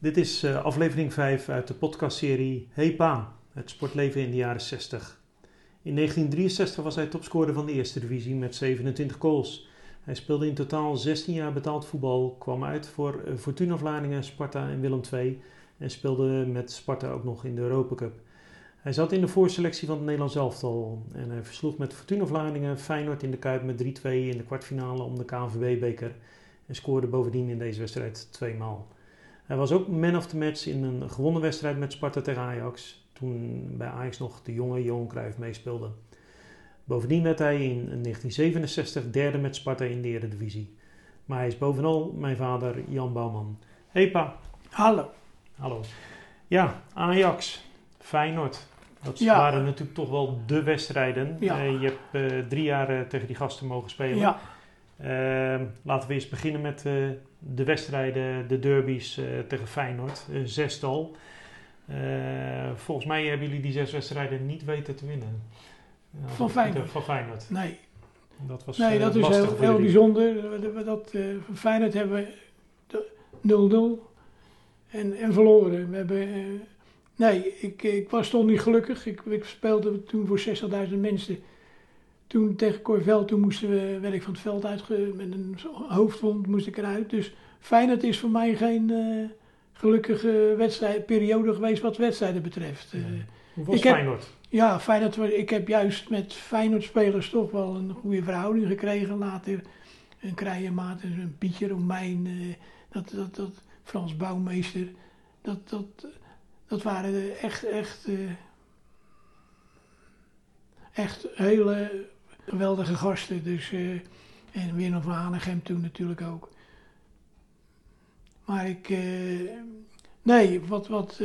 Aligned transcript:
Dit 0.00 0.16
is 0.16 0.44
uh, 0.44 0.64
aflevering 0.64 1.12
5 1.12 1.48
uit 1.48 1.66
de 1.66 1.74
podcastserie 1.74 2.68
Hey 2.70 2.94
Pa, 2.94 3.32
het 3.52 3.70
sportleven 3.70 4.20
in 4.20 4.30
de 4.30 4.36
jaren 4.36 4.60
60. 4.60 5.20
In 5.82 5.94
1963 5.94 6.84
was 6.84 6.94
hij 6.94 7.06
topscorer 7.06 7.54
van 7.54 7.66
de 7.66 7.72
eerste 7.72 8.00
divisie 8.00 8.34
met 8.34 8.54
27 8.54 9.16
goals. 9.20 9.68
Hij 10.00 10.14
speelde 10.14 10.46
in 10.46 10.54
totaal 10.54 10.96
16 10.96 11.34
jaar 11.34 11.52
betaald 11.52 11.86
voetbal, 11.86 12.36
kwam 12.38 12.64
uit 12.64 12.86
voor 12.86 13.22
uh, 13.26 13.36
Fortuna 13.36 13.76
Vlaardingen, 13.76 14.24
Sparta 14.24 14.68
en 14.68 14.80
Willem 14.80 15.00
II 15.12 15.40
en 15.78 15.90
speelde 15.90 16.46
met 16.46 16.72
Sparta 16.72 17.10
ook 17.10 17.24
nog 17.24 17.44
in 17.44 17.54
de 17.54 17.60
Europa 17.60 17.94
Cup. 17.94 18.20
Hij 18.76 18.92
zat 18.92 19.12
in 19.12 19.20
de 19.20 19.28
voorselectie 19.28 19.86
van 19.86 19.96
het 19.96 20.04
Nederlands 20.04 20.36
elftal 20.36 21.02
en 21.12 21.30
hij 21.30 21.44
versloeg 21.44 21.78
met 21.78 21.94
Fortuna 21.94 22.26
Vlaardingen 22.26 22.78
Feyenoord 22.78 23.22
in 23.22 23.30
de 23.30 23.38
Kuip 23.38 23.62
met 23.62 23.82
3-2 23.82 23.86
in 24.02 24.36
de 24.36 24.44
kwartfinale 24.46 25.02
om 25.02 25.18
de 25.18 25.24
KNVB-beker 25.24 26.14
en 26.66 26.74
scoorde 26.74 27.06
bovendien 27.06 27.48
in 27.48 27.58
deze 27.58 27.78
wedstrijd 27.78 28.28
twee 28.30 28.54
maal. 28.54 28.96
Hij 29.48 29.56
was 29.56 29.72
ook 29.72 29.88
man 29.88 30.16
of 30.16 30.26
the 30.26 30.36
match 30.36 30.66
in 30.66 30.82
een 30.82 31.10
gewonnen 31.10 31.42
wedstrijd 31.42 31.78
met 31.78 31.92
Sparta 31.92 32.20
tegen 32.20 32.42
Ajax, 32.42 33.06
toen 33.12 33.66
bij 33.76 33.88
Ajax 33.88 34.18
nog 34.18 34.42
de 34.42 34.54
jonge 34.54 34.82
Johan 34.82 35.06
Cruijff 35.06 35.38
meespeelde. 35.38 35.90
Bovendien 36.84 37.22
werd 37.22 37.38
hij 37.38 37.54
in 37.54 37.76
1967 37.84 39.10
derde 39.10 39.38
met 39.38 39.56
Sparta 39.56 39.84
in 39.84 40.02
de 40.02 40.08
Eredivisie. 40.08 40.76
Maar 41.24 41.38
hij 41.38 41.46
is 41.46 41.58
bovenal 41.58 42.14
mijn 42.16 42.36
vader 42.36 42.82
Jan 42.88 43.12
Bouwman. 43.12 43.58
Hey 43.88 44.10
pa. 44.10 44.36
Hallo. 44.70 45.10
Hallo. 45.56 45.80
Ja, 46.46 46.82
Ajax, 46.94 47.64
Feyenoord. 47.98 48.66
Dat 49.02 49.20
waren 49.20 49.64
natuurlijk 49.64 49.94
toch 49.94 50.10
wel 50.10 50.40
de 50.46 50.62
wedstrijden. 50.62 51.36
Ja. 51.40 51.64
Uh, 51.64 51.80
je 51.80 51.86
hebt 51.86 52.32
uh, 52.32 52.48
drie 52.48 52.62
jaar 52.62 52.90
uh, 52.90 53.00
tegen 53.00 53.26
die 53.26 53.36
gasten 53.36 53.66
mogen 53.66 53.90
spelen. 53.90 54.18
Ja. 54.18 54.40
Ehm, 54.98 55.64
laten 55.82 56.08
we 56.08 56.14
eens 56.14 56.28
beginnen 56.28 56.60
met 56.60 56.82
de 57.38 57.64
wedstrijden, 57.64 58.48
de 58.48 58.58
derbies 58.58 59.20
tegen 59.48 59.66
Feyenoord. 59.66 60.26
zestal. 60.44 61.16
volgens 62.74 63.06
mij 63.06 63.26
hebben 63.26 63.46
jullie 63.46 63.62
die 63.62 63.72
zes 63.72 63.92
wedstrijden 63.92 64.46
niet 64.46 64.64
weten 64.64 64.96
te 64.96 65.06
winnen. 65.06 65.42
van 66.26 66.50
Feyenoord? 66.50 66.90
Van 66.90 67.02
Feyenoord. 67.02 67.50
Nee. 67.50 67.78
Dat 68.46 68.64
was 68.64 68.78
nee, 68.78 68.98
dat 68.98 69.14
is 69.14 69.26
heel, 69.26 69.56
heel 69.58 69.78
bijzonder. 69.78 70.34
Dat, 70.84 71.14
van 71.44 71.56
Feyenoord 71.56 71.94
hebben 71.94 72.16
we 72.16 72.32
0-0 73.42 74.08
en, 74.90 75.14
en 75.16 75.32
verloren. 75.32 75.90
We 75.90 75.96
hebben... 75.96 76.62
Nee, 77.16 77.58
ik, 77.60 77.82
ik 77.82 78.10
was 78.10 78.30
toch 78.30 78.44
niet 78.44 78.60
gelukkig. 78.60 79.06
Ik, 79.06 79.20
ik 79.20 79.44
speelde 79.44 80.04
toen 80.04 80.26
voor 80.26 80.40
60.000 80.88 80.98
mensen. 80.98 81.38
Toen 82.28 82.56
tegen 82.56 82.82
Corvel, 82.82 83.24
toen 83.24 83.40
moesten 83.40 83.70
we, 83.70 83.98
werd 84.00 84.14
ik 84.14 84.22
van 84.22 84.32
het 84.32 84.42
veld 84.42 84.64
uit, 84.64 84.88
met 84.88 85.32
een 85.32 85.58
hoofdwond 85.88 86.46
moest 86.46 86.66
ik 86.66 86.76
eruit. 86.76 87.10
Dus 87.10 87.32
Feyenoord 87.58 88.02
is 88.02 88.18
voor 88.18 88.30
mij 88.30 88.56
geen 88.56 88.90
uh, 88.90 89.28
gelukkige 89.72 90.54
wedstrijd, 90.56 91.06
periode 91.06 91.54
geweest 91.54 91.82
wat 91.82 91.96
wedstrijden 91.96 92.42
betreft. 92.42 92.92
Uh, 92.92 93.02
Hoe 93.54 93.64
was 93.64 93.80
Feyenoord? 93.80 94.20
Heb, 94.20 94.30
ja, 94.48 94.80
Feyenoord, 94.80 95.16
ik 95.18 95.50
heb 95.50 95.68
juist 95.68 96.10
met 96.10 96.32
Feyenoord-spelers 96.32 97.30
toch 97.30 97.50
wel 97.50 97.74
een 97.74 97.92
goede 97.92 98.22
verhouding 98.22 98.66
gekregen. 98.66 99.18
Later 99.18 99.62
een 100.20 100.34
Krijenmaat, 100.34 101.02
een 101.02 101.36
Pietje 101.38 101.68
Romein, 101.68 102.26
uh, 102.26 102.54
dat, 102.88 103.10
dat, 103.14 103.34
dat, 103.34 103.62
Frans 103.82 104.16
Bouwmeester. 104.16 104.88
Dat, 105.42 105.68
dat, 105.68 106.06
dat 106.66 106.82
waren 106.82 107.38
echt, 107.38 107.64
echt, 107.64 108.08
uh, 108.08 108.30
echt 110.92 111.26
hele 111.34 112.06
geweldige 112.48 112.94
gasten. 112.94 113.44
Dus, 113.44 113.72
uh, 113.72 114.00
en 114.52 114.74
Willem 114.74 115.02
van 115.02 115.12
Hanegem 115.12 115.62
toen 115.62 115.80
natuurlijk 115.80 116.22
ook. 116.22 116.50
Maar 118.44 118.68
ik, 118.68 118.88
uh, 118.88 119.50
nee, 120.22 120.60
wat, 120.60 120.88
wat 120.88 121.22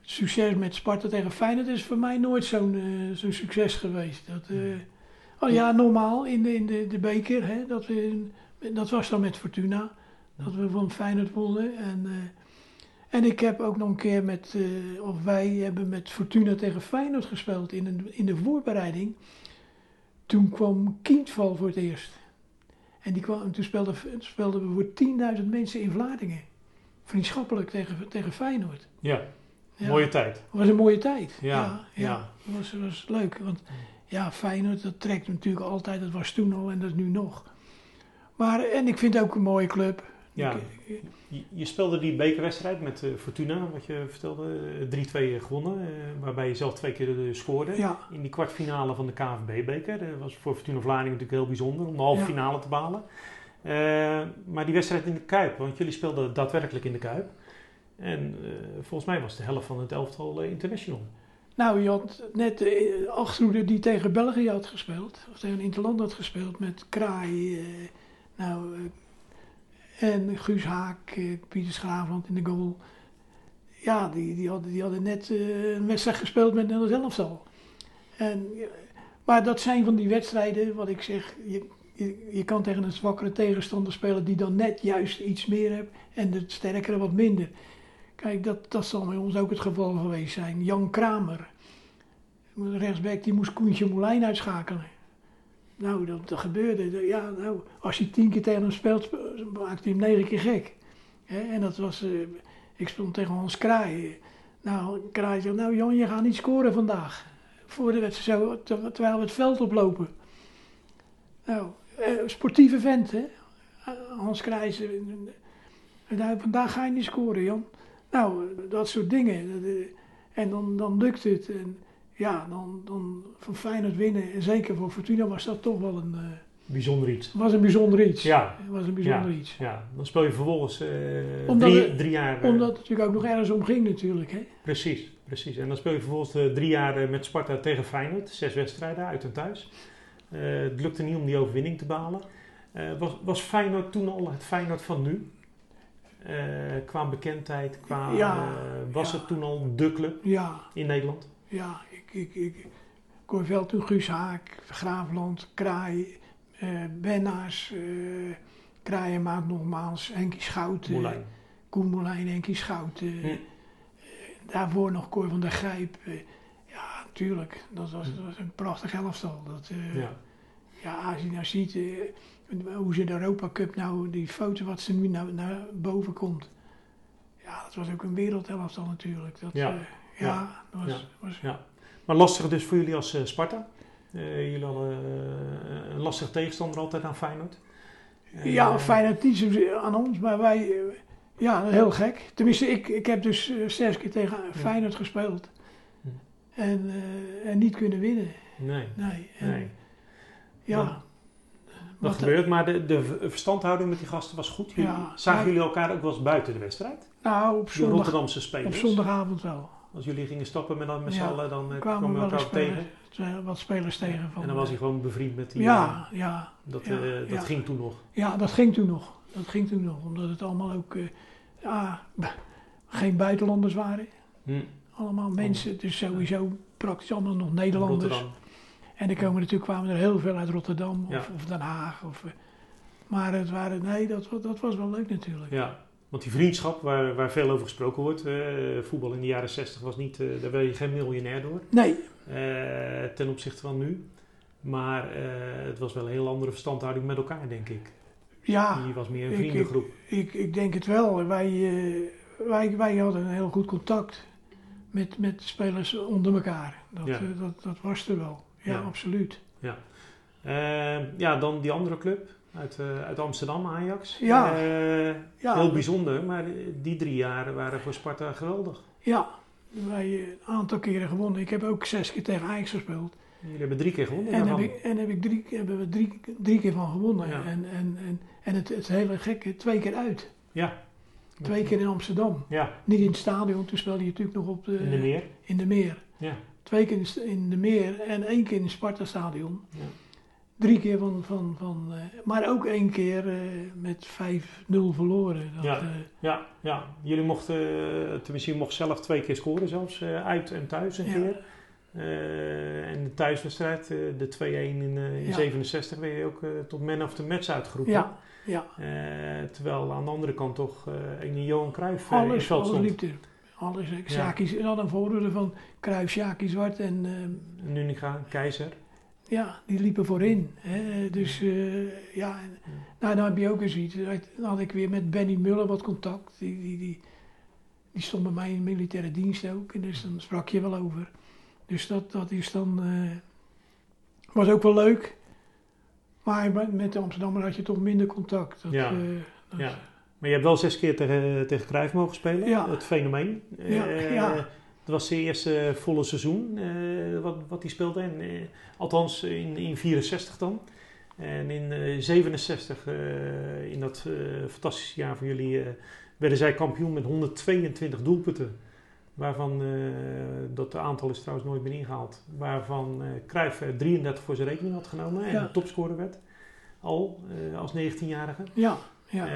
succes 0.00 0.54
met 0.54 0.74
Sparta 0.74 1.08
tegen 1.08 1.30
Feyenoord 1.30 1.68
is 1.68 1.84
voor 1.84 1.98
mij 1.98 2.18
nooit 2.18 2.44
zo'n 2.44 3.12
zo'n 3.14 3.32
succes 3.32 3.74
geweest. 3.74 4.26
Dat, 4.26 4.48
oh 5.40 5.50
ja, 5.50 5.72
normaal 5.72 6.26
in 6.26 6.42
de, 6.42 6.54
in 6.54 6.66
de, 6.66 6.86
de 6.86 6.98
beker, 6.98 7.46
hè, 7.46 7.66
dat, 7.66 7.86
we, 7.86 8.26
dat 8.72 8.90
was 8.90 9.08
dan 9.08 9.20
met 9.20 9.36
Fortuna. 9.36 9.96
Dat 10.44 10.54
we 10.54 10.70
van 10.70 10.90
Feyenoord 10.90 11.32
wonnen. 11.32 11.76
En, 11.76 12.06
en 13.08 13.24
ik 13.24 13.40
heb 13.40 13.60
ook 13.60 13.76
nog 13.76 13.88
een 13.88 13.96
keer 13.96 14.24
met, 14.24 14.54
uh, 14.56 15.02
of 15.02 15.24
wij 15.24 15.48
hebben 15.48 15.88
met 15.88 16.10
Fortuna 16.10 16.54
tegen 16.54 16.80
Feyenoord 16.80 17.24
gespeeld 17.24 17.72
in, 17.72 17.86
een, 17.86 18.08
in 18.10 18.26
de 18.26 18.36
voorbereiding. 18.36 19.14
Toen 20.28 20.48
kwam 20.48 20.98
Kindval 21.02 21.56
voor 21.56 21.66
het 21.66 21.76
eerst. 21.76 22.10
En 23.00 23.12
die 23.12 23.22
kwam, 23.22 23.52
toen 23.52 23.64
speelden, 23.64 23.94
speelden 24.18 24.68
we 24.68 24.74
voor 24.74 25.36
10.000 25.38 25.44
mensen 25.44 25.80
in 25.80 25.90
Vlaardingen. 25.90 26.40
Vriendschappelijk 27.04 27.70
tegen, 27.70 28.08
tegen 28.08 28.32
Feyenoord. 28.32 28.86
Ja, 29.00 29.20
ja. 29.76 29.88
mooie 29.88 30.08
tijd. 30.08 30.36
Het 30.36 30.44
was 30.50 30.68
een 30.68 30.76
mooie 30.76 30.98
tijd. 30.98 31.38
Ja, 31.40 31.84
ja. 31.94 32.30
was, 32.44 32.72
was 32.72 33.04
leuk. 33.08 33.38
Want 33.38 33.62
ja, 34.06 34.32
Feyenoord, 34.32 34.82
dat 34.82 35.00
trekt 35.00 35.28
natuurlijk 35.28 35.66
altijd. 35.66 36.00
Dat 36.00 36.10
was 36.10 36.32
toen 36.32 36.52
al 36.52 36.70
en 36.70 36.78
dat 36.78 36.88
is 36.88 36.96
nu 36.96 37.08
nog. 37.08 37.44
Maar, 38.36 38.64
en 38.64 38.88
ik 38.88 38.98
vind 38.98 39.14
het 39.14 39.22
ook 39.22 39.34
een 39.34 39.42
mooie 39.42 39.66
club. 39.66 40.02
Ja, 40.38 40.56
je, 41.28 41.42
je 41.48 41.64
speelde 41.64 41.98
die 41.98 42.16
bekerwedstrijd 42.16 42.80
met 42.80 43.02
uh, 43.02 43.14
Fortuna, 43.16 43.68
wat 43.72 43.84
je 43.84 44.04
vertelde, 44.08 44.58
3-2 45.40 45.42
gewonnen, 45.42 45.80
uh, 45.80 45.86
waarbij 46.20 46.48
je 46.48 46.54
zelf 46.54 46.74
twee 46.74 46.92
keer 46.92 47.08
uh, 47.08 47.34
scoorde. 47.34 47.76
Ja. 47.76 47.98
In 48.10 48.20
die 48.20 48.30
kwartfinale 48.30 48.94
van 48.94 49.06
de 49.06 49.12
KNVB-beker. 49.12 49.98
Dat 49.98 50.18
was 50.18 50.36
voor 50.36 50.54
Fortuna 50.54 50.80
Vlaardingen 50.80 51.12
natuurlijk 51.12 51.38
heel 51.38 51.46
bijzonder 51.46 51.86
om 51.86 51.96
de 51.96 52.02
halve 52.02 52.24
finale 52.24 52.58
te 52.58 52.68
behalen. 52.68 53.02
maar 54.46 54.64
die 54.64 54.74
wedstrijd 54.74 55.04
in 55.04 55.14
de 55.14 55.20
Kuip, 55.20 55.58
want 55.58 55.76
jullie 55.76 55.92
speelden 55.92 56.34
daadwerkelijk 56.34 56.84
in 56.84 56.92
de 56.92 56.98
Kuip. 56.98 57.30
En 57.96 58.36
volgens 58.80 59.04
mij 59.04 59.20
was 59.20 59.36
de 59.36 59.42
helft 59.42 59.66
van 59.66 59.80
het 59.80 59.92
elftal 59.92 60.42
international. 60.42 61.02
Nou, 61.54 61.80
je 61.80 61.88
had 61.88 62.22
net 62.32 62.58
de 62.58 63.06
achterhoede 63.10 63.64
die 63.64 63.78
tegen 63.78 64.12
België 64.12 64.50
had 64.50 64.66
gespeeld, 64.66 65.26
of 65.32 65.38
tegen 65.38 65.60
Interland 65.60 66.00
had 66.00 66.12
gespeeld, 66.12 66.58
met 66.58 66.86
Kraai, 66.88 67.64
nou... 68.36 68.90
En 69.98 70.38
Guus 70.38 70.64
Haak, 70.64 71.10
eh, 71.10 71.24
Pieter 71.48 71.72
Schraafland 71.72 72.28
in 72.28 72.34
de 72.34 72.50
goal. 72.50 72.76
Ja, 73.80 74.08
die, 74.08 74.34
die, 74.34 74.48
hadden, 74.48 74.72
die 74.72 74.82
hadden 74.82 75.02
net 75.02 75.28
uh, 75.28 75.74
een 75.74 75.86
wedstrijd 75.86 76.16
gespeeld 76.16 76.54
met 76.54 76.68
Nederland 76.68 76.92
elftal. 76.92 77.42
En, 78.16 78.46
maar 79.24 79.44
dat 79.44 79.60
zijn 79.60 79.84
van 79.84 79.94
die 79.94 80.08
wedstrijden, 80.08 80.74
wat 80.74 80.88
ik 80.88 81.02
zeg, 81.02 81.34
je, 81.46 81.64
je, 81.92 82.28
je, 82.32 82.44
kan 82.44 82.62
tegen 82.62 82.82
een 82.82 82.92
zwakkere 82.92 83.32
tegenstander 83.32 83.92
spelen 83.92 84.24
die 84.24 84.36
dan 84.36 84.54
net 84.54 84.82
juist 84.82 85.20
iets 85.20 85.46
meer 85.46 85.72
hebt 85.72 85.92
en 86.14 86.30
de 86.30 86.44
sterkere 86.46 86.98
wat 86.98 87.12
minder. 87.12 87.50
Kijk, 88.14 88.44
dat, 88.44 88.70
dat 88.70 88.86
zal 88.86 89.06
bij 89.06 89.16
ons 89.16 89.36
ook 89.36 89.50
het 89.50 89.60
geval 89.60 89.92
geweest 89.96 90.32
zijn. 90.32 90.64
Jan 90.64 90.90
Kramer, 90.90 91.48
rechtsback, 92.54 93.24
die 93.24 93.32
moest 93.32 93.52
Koentje 93.52 93.88
Molijn 93.88 94.24
uitschakelen. 94.24 94.86
Nou, 95.76 96.06
dat, 96.06 96.28
dat 96.28 96.38
gebeurde. 96.38 97.06
Ja, 97.06 97.30
nou, 97.30 97.60
als 97.80 97.98
je 97.98 98.10
tien 98.10 98.30
keer 98.30 98.42
tegen 98.42 98.62
hem 98.62 98.70
speelt, 98.70 99.10
maakt 99.44 99.84
hij 99.84 99.92
hem 99.92 100.00
negen 100.00 100.24
keer 100.24 100.40
gek. 100.40 100.76
en 101.26 101.60
dat 101.60 101.76
was, 101.76 102.02
uh, 102.02 102.28
ik 102.76 102.88
stond 102.88 103.14
tegen 103.14 103.34
Hans 103.34 103.58
Kraai. 103.58 104.18
Nou, 104.60 105.00
Kraai 105.12 105.40
zei, 105.40 105.54
nou 105.54 105.76
Jan, 105.76 105.96
je 105.96 106.06
gaat 106.06 106.22
niet 106.22 106.34
scoren 106.34 106.72
vandaag. 106.72 107.26
Voor 107.66 107.92
de 107.92 108.00
wedstrijd, 108.00 108.40
zo, 108.40 108.62
terwijl 108.62 109.14
we 109.14 109.20
het 109.20 109.32
veld 109.32 109.60
oplopen. 109.60 110.08
Nou, 111.44 111.66
uh, 111.98 112.06
sportieve 112.26 112.80
vent, 112.80 113.10
hè. 113.10 113.24
Hans 114.16 114.40
Kraai 114.40 114.72
zei, 114.72 115.26
nou, 116.08 116.40
vandaag 116.40 116.72
ga 116.72 116.84
je 116.84 116.92
niet 116.92 117.04
scoren, 117.04 117.42
Jan. 117.42 117.64
Nou, 118.10 118.44
dat 118.68 118.88
soort 118.88 119.10
dingen. 119.10 119.64
En 120.32 120.50
dan, 120.50 120.76
dan 120.76 120.96
lukt 120.98 121.22
het. 121.22 121.48
En, 121.48 121.78
ja, 122.12 122.46
dan, 122.48 122.82
dan 122.84 123.24
van 123.38 123.54
Feyenoord 123.54 123.96
winnen, 123.96 124.32
en 124.32 124.42
zeker 124.42 124.76
voor 124.76 124.90
Fortuna 124.90 125.26
was 125.26 125.44
dat 125.44 125.62
toch 125.62 125.80
wel 125.80 125.96
een... 125.96 126.16
Bijzonder 126.70 127.08
iets. 127.08 127.32
was 127.32 127.52
een 127.52 127.60
bijzonder 127.60 128.06
iets. 128.06 128.22
Ja. 128.22 128.56
was 128.68 128.86
een 128.86 128.94
bijzonder 128.94 129.30
ja. 129.30 129.36
iets. 129.36 129.56
Ja, 129.58 129.84
dan 129.96 130.06
speel 130.06 130.24
je 130.24 130.32
vervolgens 130.32 130.82
uh, 130.82 130.88
drie, 131.58 131.80
het, 131.80 131.98
drie 131.98 132.10
jaar... 132.10 132.44
Uh, 132.44 132.50
omdat 132.50 132.68
het 132.68 132.76
natuurlijk 132.76 133.08
ook 133.08 133.14
nog 133.14 133.24
ergens 133.24 133.50
om 133.50 133.64
ging 133.64 133.88
natuurlijk, 133.88 134.30
hè. 134.30 134.46
Precies, 134.62 135.12
precies. 135.24 135.56
En 135.56 135.68
dan 135.68 135.76
speel 135.76 135.92
je 135.92 136.00
vervolgens 136.00 136.54
drie 136.54 136.68
jaar 136.68 137.08
met 137.08 137.24
Sparta 137.24 137.56
tegen 137.56 137.84
Feyenoord. 137.84 138.28
Zes 138.28 138.54
wedstrijden, 138.54 139.06
uit 139.06 139.24
en 139.24 139.32
thuis. 139.32 139.70
het 140.28 140.80
lukte 140.80 141.02
niet 141.02 141.16
om 141.16 141.26
die 141.26 141.36
overwinning 141.36 141.78
te 141.78 141.86
behalen. 141.86 142.20
was, 142.98 143.16
was 143.22 143.40
Feyenoord 143.40 143.92
toen 143.92 144.08
al 144.08 144.30
het 144.30 144.44
Feyenoord 144.44 144.82
van 144.82 145.02
nu? 145.02 145.30
qua 146.86 147.08
bekendheid, 147.08 147.80
qua... 147.80 148.12
Ja, 148.12 148.48
was 148.92 149.12
ja. 149.12 149.18
het 149.18 149.26
toen 149.26 149.42
al 149.42 149.72
de 149.76 149.92
club 149.92 150.24
ja. 150.24 150.60
in 150.74 150.86
Nederland? 150.86 151.28
Ja, 151.48 151.80
ik, 151.90 152.14
ik, 152.14 152.34
ik, 152.34 152.66
Corvel 153.28 153.66
toen 153.66 153.82
Guus 153.82 154.08
Haak, 154.08 154.58
Graafland, 154.68 155.50
Kraai, 155.54 156.18
Bennaars, 156.90 157.72
uh, 157.74 158.34
Kraaienmaat 158.82 159.48
nogmaals, 159.48 160.10
Henkie 160.14 160.40
Schouten, 160.40 160.92
Molijn. 160.92 161.24
Koen 161.68 161.86
Molijn, 161.90 162.28
Henkie 162.28 162.54
Schouten. 162.56 163.20
Hm. 163.20 163.26
Uh, 163.26 163.32
daarvoor 164.46 164.92
nog 164.92 165.08
Cor 165.08 165.28
van 165.28 165.40
der 165.40 165.50
Grijp. 165.50 165.96
ja, 166.66 167.04
natuurlijk, 167.06 167.64
dat 167.70 167.90
was, 167.90 168.14
dat 168.14 168.24
was 168.24 168.38
een 168.38 168.52
prachtig 168.54 168.92
elftal. 168.94 169.42
Dat, 169.46 169.70
ja. 169.94 170.10
ja, 170.82 171.12
als 171.12 171.22
je 171.22 171.30
nou 171.30 171.44
ziet 171.44 171.78
hoe 172.76 172.94
ze 172.94 173.04
de 173.04 173.12
Europa 173.12 173.48
Cup 173.52 173.76
nou, 173.76 174.10
die 174.10 174.28
foto 174.28 174.64
wat 174.64 174.80
ze 174.80 174.92
nu 174.94 175.08
nou 175.08 175.32
naar 175.32 175.66
boven 175.72 176.12
komt. 176.12 176.50
ja, 177.42 177.62
dat 177.64 177.74
was 177.74 177.90
ook 177.92 178.02
een 178.02 178.14
wereldelftal 178.14 178.84
natuurlijk. 178.86 179.40
Dat, 179.40 179.50
Ja. 179.52 179.68
eh, 179.68 179.80
ja, 180.18 180.26
Ja. 180.26 180.64
dat 180.70 180.80
was, 180.82 180.90
Ja. 180.90 181.06
was 181.20 181.38
Ja. 181.42 181.60
Maar 182.04 182.16
lastig 182.16 182.48
dus 182.48 182.64
voor 182.64 182.76
jullie 182.76 182.94
als 182.94 183.14
eh, 183.14 183.24
Sparta. 183.24 183.68
Eh, 184.12 184.50
jullie 184.50 184.64
hadden 184.66 184.90
eh, 184.92 185.90
een 185.94 186.00
lastige 186.00 186.30
tegenstander 186.30 186.80
altijd 186.80 187.04
aan 187.04 187.16
Feyenoord. 187.16 187.58
Eh, 188.34 188.52
Ja, 188.52 188.78
Feyenoord 188.78 189.22
niet 189.22 189.68
aan 189.82 189.94
ons, 189.94 190.18
maar 190.18 190.38
wij, 190.38 190.72
ja, 191.38 191.64
heel 191.64 191.90
gek. 191.90 192.30
Tenminste, 192.34 192.66
ik, 192.66 192.88
ik 192.88 193.06
heb 193.06 193.22
dus 193.22 193.52
zes 193.66 193.98
keer 193.98 194.10
tegen 194.10 194.36
Feyenoord 194.54 194.94
gespeeld. 194.94 195.50
Hm. 196.00 196.08
En, 196.60 196.90
en 197.44 197.58
niet 197.58 197.76
kunnen 197.76 197.98
winnen. 198.00 198.28
Nee, 198.56 198.88
Nee. 198.94 199.30
En, 199.38 199.48
nee. 199.50 199.68
Ja. 200.64 201.02
Dat 202.00 202.14
gebeurt, 202.16 202.46
maar 202.46 202.64
de, 202.64 202.86
de 202.86 203.16
verstandhouding 203.20 203.88
met 203.88 203.98
die 203.98 204.08
gasten 204.08 204.36
was 204.36 204.48
goed. 204.48 204.72
Jullie, 204.72 204.90
Ja, 204.90 205.12
zagen 205.16 205.46
jullie 205.46 205.60
elkaar 205.60 205.90
ook 205.92 206.02
wel 206.02 206.10
eens 206.10 206.22
buiten 206.22 206.52
de 206.52 206.58
wedstrijd? 206.58 207.10
Nou, 207.22 207.58
op 207.58 207.66
De 207.66 207.72
zondag, 207.72 207.94
Rotterdamse 207.96 208.38
op 208.38 208.44
spelers. 208.44 208.80
zondagavond 208.80 209.42
wel. 209.42 209.70
Als 209.94 210.04
jullie 210.04 210.26
gingen 210.26 210.46
stappen 210.46 210.78
met, 210.78 211.04
met 211.04 211.14
z'n 211.14 211.20
Ja, 211.20 211.26
allen, 211.28 211.48
dan 211.50 211.74
eh, 211.74 211.80
kwamen 211.80 212.14
we 212.14 212.20
elkaar 212.20 212.48
tegen. 212.50 212.86
eh, 213.16 213.38
wat 213.44 213.58
spelers 213.58 213.96
tegen. 213.96 214.30
Van, 214.32 214.42
en 214.42 214.48
dan 214.48 214.56
was 214.56 214.66
hij 214.68 214.76
eh, 214.76 214.82
gewoon 214.82 215.00
bevriend 215.00 215.36
met 215.36 215.50
die... 215.50 215.62
Ja, 215.62 216.08
ja, 216.12 216.52
dat 216.64 216.86
ja, 216.86 216.98
dat 217.28 217.44
ging 217.44 217.64
toen 217.64 217.76
nog. 217.76 217.94
ja, 218.12 218.36
dat 218.36 218.52
ging 218.52 218.74
toen 218.74 218.86
nog. 218.86 219.16
Dat 219.32 219.48
ging 219.48 219.68
toen 219.68 219.84
nog, 219.84 220.04
omdat 220.04 220.28
het 220.28 220.42
allemaal 220.42 220.72
ook 220.72 220.96
ja, 221.62 222.00
geen 222.86 223.16
buitenlanders 223.16 223.74
waren. 223.74 224.06
Hm. 224.42 224.60
Allemaal 224.90 225.30
mensen, 225.30 225.78
dus 225.78 225.98
sowieso 225.98 226.56
praktisch 226.76 227.12
allemaal 227.12 227.34
nog 227.34 227.52
Nederlanders. 227.52 228.12
Rotterdam. 228.12 228.36
En 228.94 229.10
er 229.10 229.16
komen 229.16 229.40
natuurlijk 229.40 229.70
kwamen 229.70 229.90
er 229.90 229.96
heel 229.96 230.18
veel 230.18 230.36
uit 230.36 230.48
Rotterdam 230.48 231.06
of, 231.08 231.30
of 231.34 231.44
Den 231.44 231.60
Haag. 231.60 232.02
Of, 232.02 232.24
maar 233.06 233.32
het 233.32 233.50
waren, 233.50 233.82
nee, 233.82 234.06
dat, 234.06 234.28
dat 234.42 234.60
was 234.60 234.76
wel 234.76 234.90
leuk 234.90 235.10
natuurlijk. 235.10 235.50
Ja, 235.50 235.78
want 236.08 236.22
die 236.22 236.32
vriendschap 236.32 236.82
waar, 236.82 237.14
waar 237.14 237.30
veel 237.32 237.50
over 237.50 237.64
gesproken 237.66 238.02
wordt, 238.02 238.26
eh, 238.26 238.34
voetbal 238.82 239.12
in 239.12 239.20
de 239.20 239.26
jaren 239.26 239.48
60 239.48 239.80
was 239.80 239.96
niet, 239.96 240.20
eh, 240.20 240.26
daar 240.42 240.50
werd 240.50 240.66
je 240.66 240.74
geen 240.74 240.92
miljonair 240.92 241.42
door, 241.42 241.60
Nee, 241.70 241.96
eh, 242.26 243.04
ten 243.14 243.28
opzichte 243.28 243.60
van 243.60 243.78
nu. 243.78 244.04
Maar 244.60 245.08
het 245.64 245.78
was 245.78 245.92
wel 245.92 246.04
een 246.04 246.10
heel 246.12 246.28
andere 246.28 246.50
verstandhouding 246.50 247.06
met 247.06 247.16
elkaar, 247.16 247.48
denk 247.48 247.68
ik. 247.68 247.92
ja, 248.40 248.84
Die 248.84 248.94
was 248.94 249.08
meer 249.08 249.26
een 249.30 249.36
vriendengroep. 249.36 249.86
ik, 250.06 250.34
ik 250.34 250.54
denk 250.54 250.74
het 250.74 250.86
wel. 250.86 251.26
Wij, 251.26 251.50
wij, 252.48 252.76
wij 252.76 252.96
hadden 252.96 253.22
een 253.22 253.32
heel 253.34 253.50
goed 253.50 253.66
contact 253.66 254.26
met, 254.90 255.18
met 255.18 255.42
spelers 255.42 255.96
onder 255.96 256.34
elkaar. 256.34 256.82
Dat, 256.90 257.06
Ja. 257.06 257.20
dat, 257.38 257.62
dat 257.62 257.76
was 257.80 258.08
er 258.08 258.18
wel. 258.18 258.44
Ja, 258.62 258.72
Ja. 258.72 258.78
absoluut. 258.80 259.40
Eh, 260.42 261.18
ja, 261.18 261.36
dan 261.36 261.60
die 261.60 261.70
andere 261.70 261.98
club 261.98 262.30
uit, 262.54 262.78
eh, 262.78 263.04
uit 263.04 263.18
Amsterdam, 263.18 263.66
Ajax. 263.66 264.18
Ja. 264.18 264.52
Eh, 264.56 265.06
Ja, 265.36 265.54
heel 265.54 265.72
bijzonder, 265.72 266.24
maar 266.24 266.44
die 266.82 266.96
drie 266.96 267.14
jaren 267.14 267.54
waren 267.54 267.80
voor 267.80 267.94
Sparta 267.94 268.32
geweldig. 268.32 268.82
Ja, 269.00 269.28
wij 269.88 270.06
een 270.20 270.36
aantal 270.54 270.78
keren 270.78 271.08
gewonnen. 271.08 271.40
Ik 271.40 271.48
heb 271.50 271.62
ook 271.62 271.84
zes 271.84 272.12
keer 272.12 272.22
tegen 272.22 272.46
Ajax 272.46 272.70
gespeeld. 272.70 273.12
Jullie 273.40 273.58
hebben 273.58 273.76
drie 273.76 273.92
keer 273.92 274.06
gewonnen 274.06 274.32
En, 274.32 274.46
heb 274.48 274.58
ik, 274.58 274.74
en 274.74 274.96
heb 274.96 275.08
ik 275.08 275.22
drie, 275.22 275.44
hebben 275.50 275.78
we 275.78 275.88
drie, 275.88 276.20
drie 276.38 276.60
keer 276.60 276.72
van 276.72 276.90
gewonnen. 276.90 277.28
Ja. 277.28 277.42
En, 277.44 277.64
en, 277.76 277.98
en, 278.06 278.20
en 278.42 278.54
het, 278.54 278.68
het 278.68 278.88
hele 278.88 279.18
gekke, 279.18 279.56
twee 279.56 279.78
keer 279.78 279.94
uit. 279.94 280.30
Ja. 280.52 280.82
Twee 281.42 281.62
keer 281.64 281.80
in 281.80 281.86
Amsterdam. 281.86 282.44
Ja, 282.48 282.72
Niet 282.84 283.00
in 283.00 283.06
het 283.06 283.16
stadion, 283.16 283.64
toen 283.64 283.78
speelde 283.78 284.00
je 284.04 284.08
natuurlijk 284.10 284.36
nog 284.36 284.46
op 284.48 284.64
de, 284.64 284.76
in 284.78 284.90
de 284.90 284.96
meer. 284.98 285.22
in 285.42 285.56
de 285.56 285.66
meer. 285.66 286.02
Ja. 286.16 286.36
Twee 286.62 286.86
keer 286.86 286.98
in 287.26 287.50
de 287.50 287.56
meer 287.56 288.00
en 288.00 288.22
één 288.26 288.44
keer 288.44 288.56
in 288.56 288.62
het 288.62 288.72
Sparta-stadion. 288.72 289.60
Ja. 289.70 289.84
Drie 290.58 290.80
keer 290.80 290.98
van, 290.98 291.22
van, 291.24 291.54
van 291.58 291.86
eh, 291.92 291.98
maar 292.24 292.48
ook 292.48 292.66
één 292.66 292.90
keer 292.90 293.28
eh, 293.28 293.34
met 293.74 294.06
5-0 294.06 294.14
verloren. 294.90 295.50
Dat, 295.54 295.64
Ja. 295.64 295.78
eh, 295.78 295.84
Ja, 296.18 296.46
ja. 296.60 296.84
Jullie 297.02 297.24
mochten, 297.24 297.56
tenminste, 298.22 298.50
je 298.52 298.56
mocht 298.58 298.72
zelf 298.74 299.00
twee 299.00 299.20
keer 299.20 299.36
scoren 299.36 299.68
zelfs, 299.68 300.02
uit 300.02 300.52
en 300.52 300.66
thuis 300.66 300.98
een 300.98 301.06
ja. 301.06 301.12
keer. 301.12 301.40
Eh, 301.92 302.90
en 302.90 303.04
de 303.04 303.14
thuiswedstrijd, 303.14 303.90
eh, 303.90 303.96
de 304.18 304.28
2-1 304.28 304.82
in, 304.82 304.96
eh, 304.98 305.20
in 305.20 305.26
Ja. 305.26 305.32
67, 305.34 305.98
werd 305.98 306.16
je 306.16 306.24
ook 306.24 306.40
tot 306.68 306.80
man 306.82 307.02
of 307.02 307.14
the 307.14 307.26
match 307.26 307.48
uitgeroepen. 307.48 307.92
ja, 307.94 308.16
ja. 308.44 308.66
Terwijl 309.52 309.92
aan 309.92 310.04
de 310.04 310.10
andere 310.10 310.34
kant 310.34 310.54
toch 310.54 310.86
een 311.20 311.44
Johan 311.44 311.72
Cruijff 311.72 312.10
eh, 312.10 312.16
in 312.16 312.22
het 312.22 312.30
Alles, 312.30 312.50
alles 312.50 312.66
stond. 312.68 312.82
liep 312.84 313.00
er. 313.00 313.18
Alles. 313.54 313.88
Ja. 313.90 313.96
Sjaki, 314.06 314.62
dan 314.62 314.78
een 314.78 314.88
voorhoede 314.88 315.30
van 315.30 315.54
Kruijf, 315.80 316.10
Sjaki 316.10 316.48
Zwart 316.48 316.78
en 316.80 317.06
Nuninga, 317.62 318.22
Keizer. 318.28 318.72
Ja, 319.28 319.60
die 319.66 319.80
liepen 319.80 320.04
voorin. 320.04 320.50
Hè. 320.54 321.10
Dus 321.10 321.40
eh, 321.42 322.14
ja, 322.16 322.40
en, 322.42 322.58
nou, 323.00 323.14
dan 323.16 323.24
heb 323.24 323.36
je 323.38 323.50
ook 323.50 323.60
eens 323.62 323.76
iets. 323.76 323.94
Dan 324.36 324.44
had 324.48 324.58
ik 324.58 324.72
weer 324.72 324.88
met 324.90 325.10
Benny 325.10 325.34
Muller 325.34 325.66
wat 325.66 325.82
contact. 325.82 326.32
Die, 326.38 326.60
die, 326.62 326.78
die, 326.78 327.00
die 327.92 328.02
stond 328.02 328.22
bij 328.22 328.32
mij 328.32 328.50
in 328.52 328.62
militaire 328.62 329.10
dienst 329.10 329.48
ook. 329.48 329.72
En 329.74 329.80
dus 329.80 330.02
dan 330.02 330.20
sprak 330.20 330.48
je 330.48 330.60
wel 330.60 330.74
over. 330.76 331.10
Dus 331.66 331.86
dat, 331.86 332.12
dat 332.12 332.30
is 332.30 332.50
dan, 332.52 332.80
eh, 332.82 333.16
was 334.32 334.48
ook 334.48 334.62
wel 334.62 334.74
leuk. 334.74 335.16
Maar 336.22 336.52
met- 336.72 336.92
de 336.92 336.98
Amsterdammer 336.98 337.42
had 337.42 337.56
je 337.56 337.62
toch 337.62 337.78
minder 337.80 338.06
contact. 338.06 338.62
Dat, 338.62 338.72
Ja. 338.72 338.90
eh, 338.90 338.96
dat- 339.48 339.60
Ja. 339.60 339.78
Maar 340.18 340.28
je 340.28 340.34
hebt 340.34 340.46
wel 340.46 340.56
zes 340.56 340.78
keer 340.78 340.96
tegen, 340.96 341.46
tegen 341.46 341.66
Cruijff 341.66 341.92
mogen 341.94 342.14
spelen, 342.14 342.48
Ja. 342.48 342.70
het 342.70 342.84
fenomeen. 342.84 343.42
Ja, 343.58 343.84
ja. 343.88 344.48
Dat 344.88 344.96
was 344.98 345.08
zijn 345.08 345.20
eerste 345.20 345.72
volle 345.74 346.02
seizoen 346.04 346.58
eh, 346.58 347.20
wat, 347.20 347.36
wat 347.48 347.62
hij 347.62 347.70
speelde. 347.70 348.00
En, 348.00 348.20
eh, 348.20 348.28
althans 348.76 349.22
in, 349.22 349.56
in 349.56 349.76
64 349.76 350.36
dan. 350.38 350.60
En 351.16 351.50
in 351.50 351.72
eh 351.72 351.96
67, 352.00 352.86
eh, 352.86 353.72
in 353.72 353.80
dat 353.80 354.04
eh, 354.06 354.12
fantastische 354.48 355.00
jaar 355.00 355.16
van 355.16 355.26
jullie, 355.26 355.60
eh, 355.62 355.66
werden 356.16 356.38
zij 356.38 356.54
kampioen 356.54 356.92
met 356.92 357.04
122 357.04 358.02
doelpunten. 358.02 358.56
Waarvan, 359.14 359.62
eh, 359.62 359.68
dat 360.54 360.76
aantal 360.76 361.10
is 361.10 361.20
trouwens 361.20 361.48
nooit 361.48 361.62
meer 361.62 361.72
ingehaald. 361.72 362.22
Waarvan 362.38 363.02
eh 363.02 363.08
Cruijff 363.26 363.60
er 363.60 363.76
33 363.76 364.24
voor 364.24 364.36
zijn 364.36 364.48
rekening 364.48 364.74
had 364.74 364.86
genomen 364.86 365.24
en 365.24 365.32
Ja. 365.32 365.48
topscorer 365.52 365.96
werd. 365.96 366.18
Al 366.80 367.20
eh, 367.52 367.58
als 367.58 367.72
19-jarige. 367.74 368.42
ja, 368.54 368.76
ja. 369.06 369.26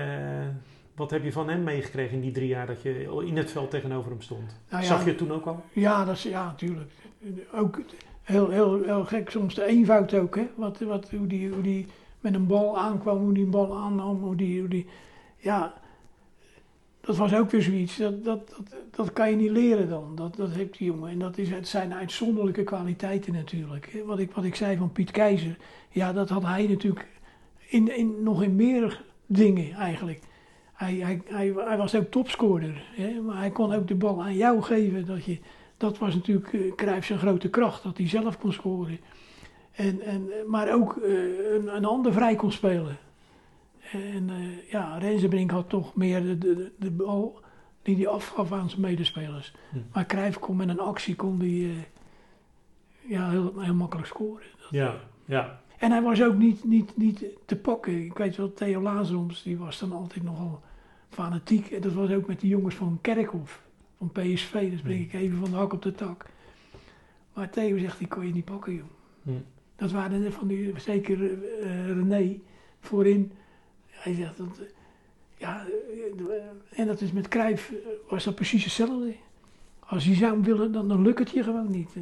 Wat 0.95 1.11
heb 1.11 1.25
je 1.25 1.33
van 1.33 1.49
hem 1.49 1.63
meegekregen 1.63 2.15
in 2.15 2.21
die 2.21 2.31
drie 2.31 2.49
jaar 2.49 2.67
dat 2.67 2.83
je 2.83 3.23
in 3.27 3.37
het 3.37 3.51
veld 3.51 3.71
tegenover 3.71 4.11
hem 4.11 4.21
stond? 4.21 4.57
Nou 4.69 4.83
ja, 4.83 4.89
Zag 4.89 5.03
je 5.05 5.09
het 5.09 5.19
toen 5.19 5.33
ook 5.33 5.47
al? 5.47 5.65
Ja, 5.73 6.05
dat 6.05 6.15
is, 6.15 6.23
ja, 6.23 6.45
natuurlijk. 6.45 6.91
Ook 7.53 7.81
heel, 8.23 8.49
heel, 8.51 8.83
heel 8.83 9.05
gek, 9.05 9.31
soms 9.31 9.55
de 9.55 9.65
eenvoud 9.65 10.15
ook, 10.15 10.37
hè. 10.37 10.47
Wat, 10.55 10.81
wat, 10.81 11.11
hoe, 11.11 11.27
die, 11.27 11.49
hoe 11.49 11.63
die 11.63 11.87
met 12.21 12.35
een 12.35 12.47
bal 12.47 12.79
aankwam, 12.79 13.19
hoe 13.19 13.35
die 13.35 13.45
een 13.45 13.51
bal 13.51 13.77
aannam, 13.77 14.23
hoe 14.23 14.37
die, 14.37 14.61
hoe 14.61 14.69
die... 14.69 14.87
Ja, 15.37 15.75
dat 17.01 17.17
was 17.17 17.35
ook 17.35 17.51
weer 17.51 17.63
zoiets. 17.63 17.97
Dat, 17.97 18.25
dat, 18.25 18.49
dat, 18.49 18.75
dat 18.91 19.13
kan 19.13 19.31
je 19.31 19.37
niet 19.37 19.51
leren 19.51 19.89
dan. 19.89 20.13
Dat, 20.15 20.37
dat 20.37 20.51
heeft 20.51 20.79
die 20.79 20.87
jongen. 20.87 21.11
En 21.11 21.19
dat 21.19 21.39
is, 21.39 21.51
het 21.51 21.69
zijn 21.69 21.95
uitzonderlijke 21.95 22.63
kwaliteiten 22.63 23.33
natuurlijk. 23.33 24.03
Wat 24.07 24.19
ik, 24.19 24.33
wat 24.33 24.45
ik 24.45 24.55
zei 24.55 24.77
van 24.77 24.93
Piet 24.93 25.11
Keizer. 25.11 25.57
Ja, 25.91 26.13
dat 26.13 26.29
had 26.29 26.43
hij 26.43 26.67
natuurlijk 26.67 27.07
in, 27.69 27.97
in, 27.97 28.23
nog 28.23 28.43
in 28.43 28.57
meer 28.57 29.03
dingen 29.27 29.73
eigenlijk. 29.73 30.21
Hij, 30.83 30.95
hij, 30.95 31.23
hij, 31.25 31.53
hij 31.57 31.77
was 31.77 31.95
ook 31.95 32.11
topscorer. 32.11 32.83
Hè? 32.95 33.21
Maar 33.21 33.37
hij 33.37 33.51
kon 33.51 33.75
ook 33.75 33.89
de 33.89 33.95
bal 33.95 34.23
aan 34.23 34.37
jou 34.37 34.63
geven. 34.63 35.07
Dat, 35.07 35.25
je, 35.25 35.39
dat 35.77 35.99
was 35.99 36.15
natuurlijk 36.15 36.53
uh, 36.53 36.75
Cruijff 36.75 37.07
zijn 37.07 37.19
grote 37.19 37.51
kracht. 37.51 37.83
Dat 37.83 37.99
hij 37.99 38.09
zelf 38.09 38.39
kon 38.39 38.53
scoren. 38.53 38.99
En, 39.73 40.01
en, 40.01 40.29
maar 40.47 40.75
ook 40.75 40.97
uh, 40.97 41.55
een, 41.55 41.77
een 41.77 41.85
ander 41.85 42.13
vrij 42.13 42.35
kon 42.35 42.53
spelen. 42.53 42.97
En 43.93 44.29
uh, 44.29 44.71
ja, 44.71 44.99
Rensenbrink 44.99 45.51
had 45.51 45.69
toch 45.69 45.95
meer 45.95 46.23
de, 46.23 46.39
de, 46.39 46.73
de 46.79 46.91
bal 46.91 47.41
die 47.83 47.97
hij 47.97 48.07
afgaf 48.07 48.53
aan 48.53 48.71
zijn 48.71 48.81
medespelers. 48.81 49.55
Hm. 49.71 49.79
Maar 49.93 50.07
Cruijff 50.07 50.39
kon 50.39 50.57
met 50.57 50.69
een 50.69 50.81
actie 50.81 51.17
kon 51.17 51.39
die, 51.39 51.67
uh, 51.67 51.73
ja, 53.01 53.31
heel, 53.31 53.61
heel 53.61 53.75
makkelijk 53.75 54.09
scoren. 54.09 54.47
Dat, 54.61 54.71
ja, 54.71 54.95
ja. 55.25 55.61
En 55.79 55.91
hij 55.91 56.03
was 56.03 56.23
ook 56.23 56.37
niet, 56.37 56.65
niet, 56.65 56.97
niet 56.97 57.25
te 57.47 57.57
pakken. 57.57 58.05
Ik 58.05 58.19
weet 58.19 58.37
wel, 58.37 58.53
Theo 58.53 58.83
Lazarums, 58.83 59.43
die 59.43 59.59
was 59.59 59.79
dan 59.79 59.93
altijd 59.93 60.25
nogal 60.25 60.63
fanatiek. 61.13 61.71
En 61.71 61.81
dat 61.81 61.93
was 61.93 62.11
ook 62.11 62.27
met 62.27 62.41
die 62.41 62.51
jongens 62.51 62.75
van 62.75 62.99
Kerkhof, 63.01 63.63
van 63.99 64.11
PSV. 64.11 64.69
Dan 64.69 64.79
spring 64.79 65.01
ik 65.01 65.13
even 65.13 65.39
van 65.39 65.51
de 65.51 65.57
hak 65.57 65.73
op 65.73 65.83
de 65.83 65.93
tak. 65.93 66.27
Maar 67.33 67.51
Theo 67.51 67.79
zegt, 67.79 67.99
die 67.99 68.09
kon 68.09 68.27
je 68.27 68.33
niet 68.33 68.45
pakken, 68.45 68.75
joh. 68.75 68.85
Hm. 69.23 69.31
Dat 69.77 69.91
waren 69.91 70.25
er 70.25 70.33
van 70.33 70.49
die, 70.49 70.73
zeker 70.77 71.21
uh, 71.21 71.87
René, 71.87 72.39
voorin. 72.81 73.33
Hij 73.87 74.15
zegt, 74.15 74.37
dat, 74.37 74.61
ja, 75.37 75.67
uh, 75.95 76.79
en 76.79 76.87
dat 76.87 77.01
is 77.01 77.13
met 77.13 77.29
Cruijff, 77.29 77.73
was 78.09 78.25
dat 78.25 78.35
precies 78.35 78.65
hetzelfde. 78.65 79.15
Als 79.79 80.05
hij 80.05 80.15
zou 80.15 80.43
willen, 80.43 80.73
dan, 80.73 80.89
dan 80.89 81.03
lukt 81.03 81.19
het 81.19 81.31
je 81.31 81.43
gewoon 81.43 81.71
niet. 81.71 81.97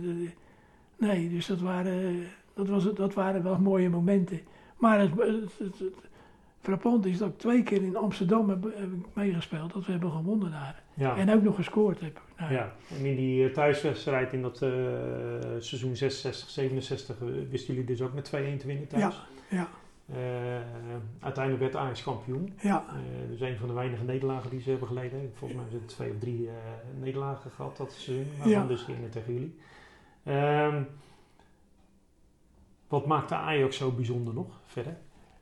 Nee, 0.97 1.31
dus 1.31 1.47
dat 1.47 1.61
waren, 1.61 2.27
dat, 2.55 2.69
was, 2.69 2.95
dat 2.95 3.15
waren 3.15 3.43
wel 3.43 3.59
mooie 3.59 3.91
momenten. 3.91 4.41
Maar 4.77 5.01
het, 5.01 5.11
het, 5.17 5.59
het, 5.59 5.79
het 5.79 6.10
frappant 6.61 7.07
is 7.07 7.19
dat 7.19 7.29
ik 7.29 7.39
twee 7.39 7.63
keer 7.63 7.83
in 7.83 7.97
Amsterdam 7.97 8.49
heb, 8.49 8.63
heb 8.63 8.89
meegespeeld. 9.13 9.73
Dat 9.73 9.87
we 9.87 9.93
hebben 9.93 10.11
gewonnen 10.11 10.51
daar. 10.51 10.83
Ja. 10.95 11.17
En 11.17 11.33
ook 11.33 11.43
nog 11.43 11.55
gescoord 11.55 12.01
heb. 12.01 12.21
Nou. 12.39 12.53
Ja, 12.53 12.73
en 12.99 13.05
in 13.05 13.17
die 13.17 13.51
thuiswedstrijd 13.51 14.33
in 14.33 14.43
dat 14.43 14.63
uh, 14.63 14.71
seizoen 15.59 15.97
66, 15.97 16.51
67 16.51 17.17
wisten 17.51 17.75
jullie 17.75 17.89
dus 17.89 18.03
ook 18.03 18.15
met 18.15 18.27
2-1 18.29 18.31
te 18.31 18.67
winnen 18.67 18.87
thuis. 18.87 19.03
Ja, 19.49 19.57
ja. 19.57 19.69
Uh, 20.15 20.17
uiteindelijk 21.21 21.63
werd 21.63 21.77
Ajax 21.77 22.03
kampioen. 22.03 22.53
Ja. 22.61 22.85
Uh, 22.89 23.31
dus 23.31 23.41
een 23.41 23.57
van 23.57 23.69
de 23.69 23.75
weinige 23.75 24.05
nederlagen 24.05 24.51
die 24.51 24.61
ze 24.61 24.71
hebben 24.71 24.89
geleden. 24.89 25.33
Volgens 25.35 25.61
mij 25.61 25.71
hebben 25.71 25.89
ze 25.89 25.95
twee 25.95 26.11
of 26.11 26.19
drie 26.19 26.49
nederlagen 27.01 27.51
gehad 27.51 27.77
dat 27.77 27.93
seizoen. 27.93 28.27
Waarvan 28.37 28.51
ja. 28.51 28.67
dus 28.67 28.83
gingen 28.83 29.11
tegen 29.11 29.33
jullie. 29.33 29.59
Um, 30.25 30.87
wat 32.89 33.07
maakte 33.07 33.35
Ajax 33.35 33.77
zo 33.77 33.91
bijzonder 33.91 34.35
nog 34.35 34.61
verder? 34.65 34.97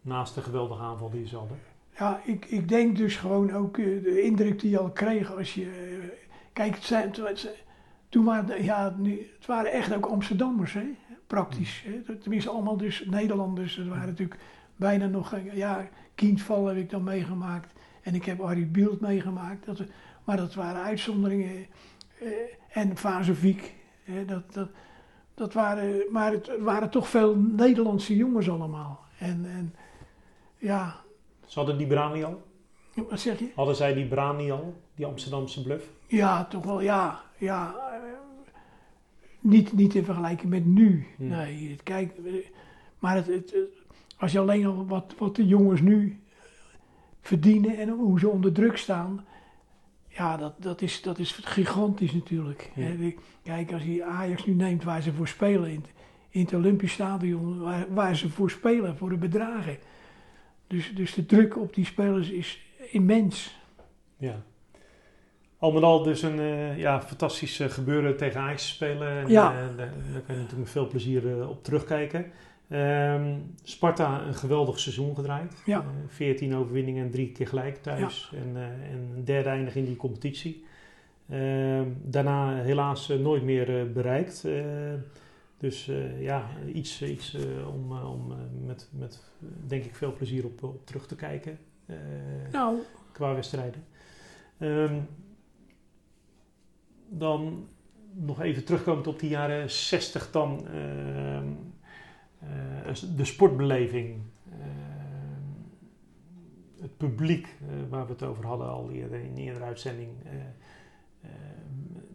Naast 0.08 0.34
de 0.34 0.42
geweldige 0.42 0.82
aanval 0.82 1.10
die 1.10 1.26
ze 1.26 1.36
hadden. 1.36 1.58
Ja, 1.98 2.20
ik, 2.24 2.44
ik 2.44 2.68
denk 2.68 2.96
dus 2.96 3.16
gewoon 3.16 3.52
ook 3.52 3.76
de 3.76 4.22
indruk 4.22 4.60
die 4.60 4.70
je 4.70 4.78
al 4.78 4.90
kreeg 4.90 5.36
als 5.36 5.54
je... 5.54 6.00
kijk, 6.52 6.74
het 6.74 6.84
zijn, 6.84 7.12
toen 8.08 8.24
waren, 8.24 8.64
ja, 8.64 8.94
nu, 8.98 9.28
het 9.36 9.46
waren 9.46 9.72
echt 9.72 9.94
ook 9.94 10.06
Amsterdammers, 10.06 10.72
hè? 10.72 10.96
praktisch. 11.26 11.84
Hè? 11.86 12.16
Tenminste, 12.16 12.50
allemaal 12.50 12.76
dus 12.76 13.04
Nederlanders. 13.06 13.78
Er 13.78 13.88
waren 13.88 14.06
natuurlijk 14.06 14.40
bijna 14.76 15.06
nog, 15.06 15.34
ja, 15.52 15.88
Kindval 16.14 16.66
heb 16.66 16.76
ik 16.76 16.90
dan 16.90 17.02
meegemaakt. 17.02 17.72
En 18.02 18.14
ik 18.14 18.24
heb 18.24 18.40
Harry 18.40 18.70
Bielt 18.70 19.00
meegemaakt. 19.00 19.66
Dat, 19.66 19.82
maar 20.24 20.36
dat 20.36 20.54
waren 20.54 20.82
uitzonderingen. 20.82 21.66
Eh, 22.20 22.28
en 22.68 22.96
Vazoviek. 22.96 23.74
dat, 24.26 24.52
dat, 24.52 24.68
dat 25.34 25.52
waren, 25.52 26.02
maar 26.10 26.32
het 26.32 26.50
waren 26.60 26.90
toch 26.90 27.08
veel 27.08 27.36
Nederlandse 27.36 28.16
jongens 28.16 28.50
allemaal. 28.50 29.04
En, 29.18 29.46
en 29.50 29.74
ja. 30.58 30.96
Ze 31.46 31.58
hadden 31.58 31.78
die 31.78 31.86
Brani 31.86 32.24
al? 32.24 32.42
Wat 32.94 33.20
zeg 33.20 33.38
je? 33.38 33.50
Hadden 33.54 33.76
zij 33.76 33.94
die 33.94 34.06
Brani 34.06 34.50
al, 34.50 34.74
die 34.94 35.06
Amsterdamse 35.06 35.62
bluff? 35.62 35.86
Ja, 36.06 36.44
toch 36.44 36.64
wel, 36.64 36.80
ja. 36.80 37.20
ja. 37.38 37.74
Niet, 39.40 39.72
niet 39.72 39.94
in 39.94 40.04
vergelijking 40.04 40.50
met 40.50 40.66
nu. 40.66 41.06
Hmm. 41.16 41.28
Nee, 41.28 41.76
kijk, 41.82 42.12
maar 42.98 43.14
het, 43.14 43.26
het, 43.26 43.54
als 44.16 44.32
je 44.32 44.38
alleen 44.38 44.66
al 44.66 44.86
wat, 44.86 45.14
wat 45.18 45.36
de 45.36 45.46
jongens 45.46 45.80
nu 45.80 46.20
verdienen 47.20 47.78
en 47.78 47.88
hoe 47.88 48.18
ze 48.18 48.28
onder 48.28 48.52
druk 48.52 48.76
staan, 48.76 49.26
ja, 50.08 50.36
dat, 50.36 50.54
dat, 50.62 50.82
is, 50.82 51.02
dat 51.02 51.18
is 51.18 51.32
gigantisch 51.32 52.12
natuurlijk. 52.12 52.70
Kijk, 53.42 53.72
als 53.72 53.82
je 53.82 54.04
Ajax 54.04 54.46
nu 54.46 54.54
neemt 54.54 54.84
waar 54.84 55.02
ze 55.02 55.12
voor 55.12 55.28
spelen, 55.28 55.70
in, 55.70 55.84
in 56.28 56.40
het 56.40 56.54
Olympisch 56.54 56.92
Stadion, 56.92 57.60
waar, 57.60 57.86
waar 57.94 58.16
ze 58.16 58.28
voor 58.30 58.50
spelen, 58.50 58.96
voor 58.96 59.08
de 59.08 59.16
bedragen. 59.16 59.78
Dus, 60.68 60.94
dus 60.94 61.14
de 61.14 61.26
druk 61.26 61.58
op 61.58 61.74
die 61.74 61.84
spelers 61.84 62.30
is 62.30 62.60
immens. 62.90 63.56
Ja. 64.16 64.42
Al 65.58 65.72
met 65.72 65.82
al 65.82 66.02
dus 66.02 66.22
een 66.22 66.38
uh, 66.38 66.78
ja, 66.78 67.02
fantastisch 67.02 67.60
uh, 67.60 67.68
gebeuren 67.68 68.16
tegen 68.16 68.40
Ajax 68.40 68.68
spelen. 68.68 69.08
En, 69.08 69.28
ja. 69.28 69.52
Uh, 69.52 69.58
daar, 69.58 69.76
daar, 69.76 70.22
kan 70.22 70.34
je 70.34 70.40
natuurlijk 70.40 70.58
met 70.58 70.70
veel 70.70 70.88
plezier 70.88 71.48
op 71.48 71.64
terugkijken. 71.64 72.26
Um, 72.70 73.54
Sparta 73.62 74.22
een 74.26 74.34
geweldig 74.34 74.78
seizoen 74.78 75.14
gedraaid. 75.14 75.62
Ja. 75.66 75.84
14 76.06 76.56
overwinningen 76.56 77.04
en 77.04 77.10
drie 77.10 77.32
keer 77.32 77.48
gelijk 77.48 77.76
thuis. 77.76 78.32
En, 78.34 78.56
en 78.56 79.10
een 79.16 79.24
derde 79.24 79.48
eindig 79.48 79.76
in 79.76 79.84
die 79.84 79.96
competitie. 79.96 80.64
Ehm, 81.28 81.84
daarna 82.02 82.54
helaas 82.54 83.08
nooit 83.08 83.42
meer 83.42 83.92
bereikt. 83.92 84.44
Dus 85.58 85.90
ja, 86.18 86.48
iets, 86.74 87.02
iets 87.02 87.36
om, 87.66 87.92
om 87.92 88.34
met, 88.64 88.88
met 88.92 89.22
denk 89.66 89.84
ik 89.84 89.94
veel 89.94 90.12
plezier 90.12 90.44
op, 90.44 90.62
op 90.62 90.86
terug 90.86 91.06
te 91.06 91.16
kijken. 91.16 91.58
nou. 92.52 92.78
Qua 93.12 93.34
wedstrijden. 93.34 93.84
Um, 94.58 95.08
dan 97.08 97.68
nog 98.12 98.40
even 98.40 98.64
terugkomend 98.64 99.06
op 99.06 99.20
die 99.20 99.30
jaren 99.30 99.70
60 99.70 100.30
dan 100.30 100.66
uh, 100.74 101.42
de 103.16 103.24
sportbeleving. 103.24 104.22
Uh, 104.48 104.88
het 106.80 106.96
publiek 106.96 107.46
eh, 107.46 107.68
waar 107.88 108.06
we 108.06 108.12
het 108.12 108.22
over 108.22 108.46
hadden 108.46 108.68
al 108.68 108.90
eerder 108.90 109.20
in 109.20 109.34
de 109.34 109.40
eerdere 109.40 109.64
uitzending. 109.64 110.10
Eh, 110.24 111.30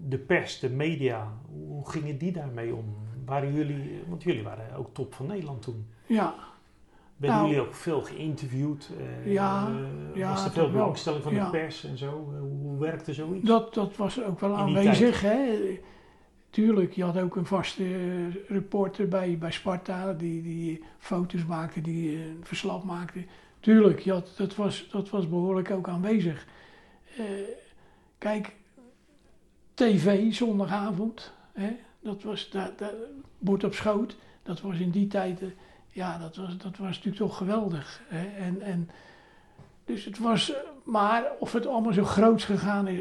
de 0.07 0.17
pers, 0.17 0.59
de 0.59 0.69
media, 0.69 1.37
hoe 1.49 1.89
gingen 1.89 2.17
die 2.17 2.31
daarmee 2.31 2.75
om? 2.75 2.95
Waren 3.25 3.53
jullie, 3.53 4.03
want 4.07 4.23
jullie 4.23 4.43
waren 4.43 4.75
ook 4.75 4.93
top 4.93 5.13
van 5.13 5.27
Nederland 5.27 5.61
toen. 5.61 5.87
Ja, 6.05 6.35
werden 7.23 7.41
nou, 7.41 7.49
jullie 7.49 7.67
ook 7.67 7.75
veel 7.75 8.01
geïnterviewd? 8.01 8.89
Uh, 8.99 9.33
ja, 9.33 9.69
uh, 9.69 10.15
ja, 10.15 10.29
was 10.29 10.45
er 10.45 10.51
veel 10.51 10.71
belangstelling 10.71 11.23
van 11.23 11.33
ja. 11.33 11.45
de 11.45 11.51
pers 11.51 11.83
en 11.83 11.97
zo? 11.97 12.31
Uh, 12.33 12.39
hoe 12.39 12.79
werkte 12.79 13.13
zoiets? 13.13 13.47
Dat, 13.47 13.73
dat 13.73 13.95
was 13.95 14.23
ook 14.23 14.39
wel 14.39 14.55
aanwezig. 14.55 15.21
Hè? 15.21 15.59
Tuurlijk, 16.49 16.93
je 16.93 17.03
had 17.03 17.19
ook 17.19 17.35
een 17.35 17.45
vaste 17.45 17.85
reporter 18.47 19.07
bij, 19.07 19.37
bij 19.37 19.51
Sparta 19.51 20.13
die, 20.13 20.41
die 20.41 20.83
foto's 20.97 21.45
maakte, 21.45 21.81
die 21.81 22.17
een 22.17 22.39
verslag 22.41 22.83
maakte. 22.83 23.25
Tuurlijk, 23.59 23.99
je 23.99 24.11
had, 24.11 24.33
dat, 24.37 24.55
was, 24.55 24.89
dat 24.91 25.09
was 25.09 25.29
behoorlijk 25.29 25.71
ook 25.71 25.87
aanwezig. 25.87 26.47
kijk, 28.17 28.55
tv 29.73 30.33
zondagavond, 30.33 31.33
hè? 31.53 31.75
Dat 32.03 32.23
was 32.23 32.49
daar, 32.49 32.71
daar, 32.77 32.93
bord 33.37 33.63
op 33.63 33.73
schoot. 33.73 34.15
Dat 34.43 34.61
was 34.61 34.79
in 34.79 34.89
die 34.89 35.07
tijd 35.07 35.39
ja, 35.93 36.17
dat 36.17 36.35
was, 36.35 36.57
dat 36.57 36.77
was 36.77 36.87
natuurlijk 36.87 37.15
toch 37.15 37.37
geweldig. 37.37 38.01
Hè? 38.07 38.25
En, 38.25 38.61
en, 38.61 38.89
dus 39.85 40.05
het 40.05 40.19
was, 40.19 40.53
maar 40.83 41.25
of 41.39 41.53
het 41.53 41.67
allemaal 41.67 41.93
zo 41.93 42.03
groot 42.03 42.43
gegaan 42.43 42.87
is, 42.87 42.99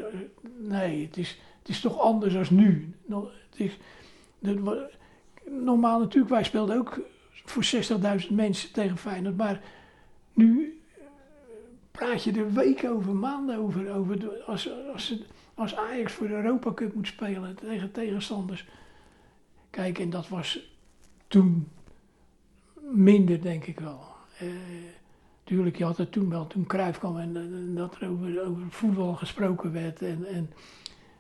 nee, 0.59 1.07
het 1.07 1.17
is, 1.17 1.39
het 1.59 1.69
is 1.69 1.81
toch 1.81 1.99
anders 1.99 2.33
dan 2.33 2.47
nu. 2.51 2.95
Het 3.51 3.61
is, 3.61 3.79
normaal 5.45 5.99
natuurlijk, 5.99 6.33
wij 6.33 6.45
speelden 6.45 6.77
ook 6.77 7.01
voor 7.45 7.65
60.000 8.23 8.31
mensen 8.31 8.73
tegen 8.73 8.97
Feyenoord, 8.97 9.37
maar 9.37 9.61
nu 10.33 10.81
praat 11.91 12.25
je 12.25 12.33
er 12.33 12.53
weken 12.53 12.91
over, 12.91 13.15
maanden 13.15 13.59
over, 13.59 13.91
over 13.91 14.43
als, 14.47 14.69
als, 14.93 15.15
als 15.55 15.77
Ajax 15.77 16.13
voor 16.13 16.29
de 16.29 16.35
Europa 16.35 16.73
Cup 16.73 16.95
moet 16.95 17.07
spelen 17.07 17.55
tegen 17.55 17.93
tegenstanders. 17.93 18.67
Kijk, 19.73 19.99
en 19.99 20.11
dat 20.11 20.29
was 20.29 20.59
toen 21.29 21.69
minder, 22.81 23.43
denk 23.43 23.67
ik 23.67 23.81
wel. 23.81 24.01
Uh, 24.43 24.51
tuurlijk, 25.45 25.77
je 25.77 25.85
had 25.85 25.97
het 25.97 26.13
toen 26.13 26.29
wel, 26.29 26.47
toen 26.47 26.67
Cruijff 26.67 26.99
kwam 26.99 27.19
en, 27.19 27.37
en 27.37 27.75
dat 27.75 27.95
er 28.01 28.09
over, 28.09 28.47
over, 28.47 28.63
voetbal 28.69 29.15
gesproken 29.15 29.73
werd. 29.73 30.03
En, 30.03 30.27
en 30.27 30.51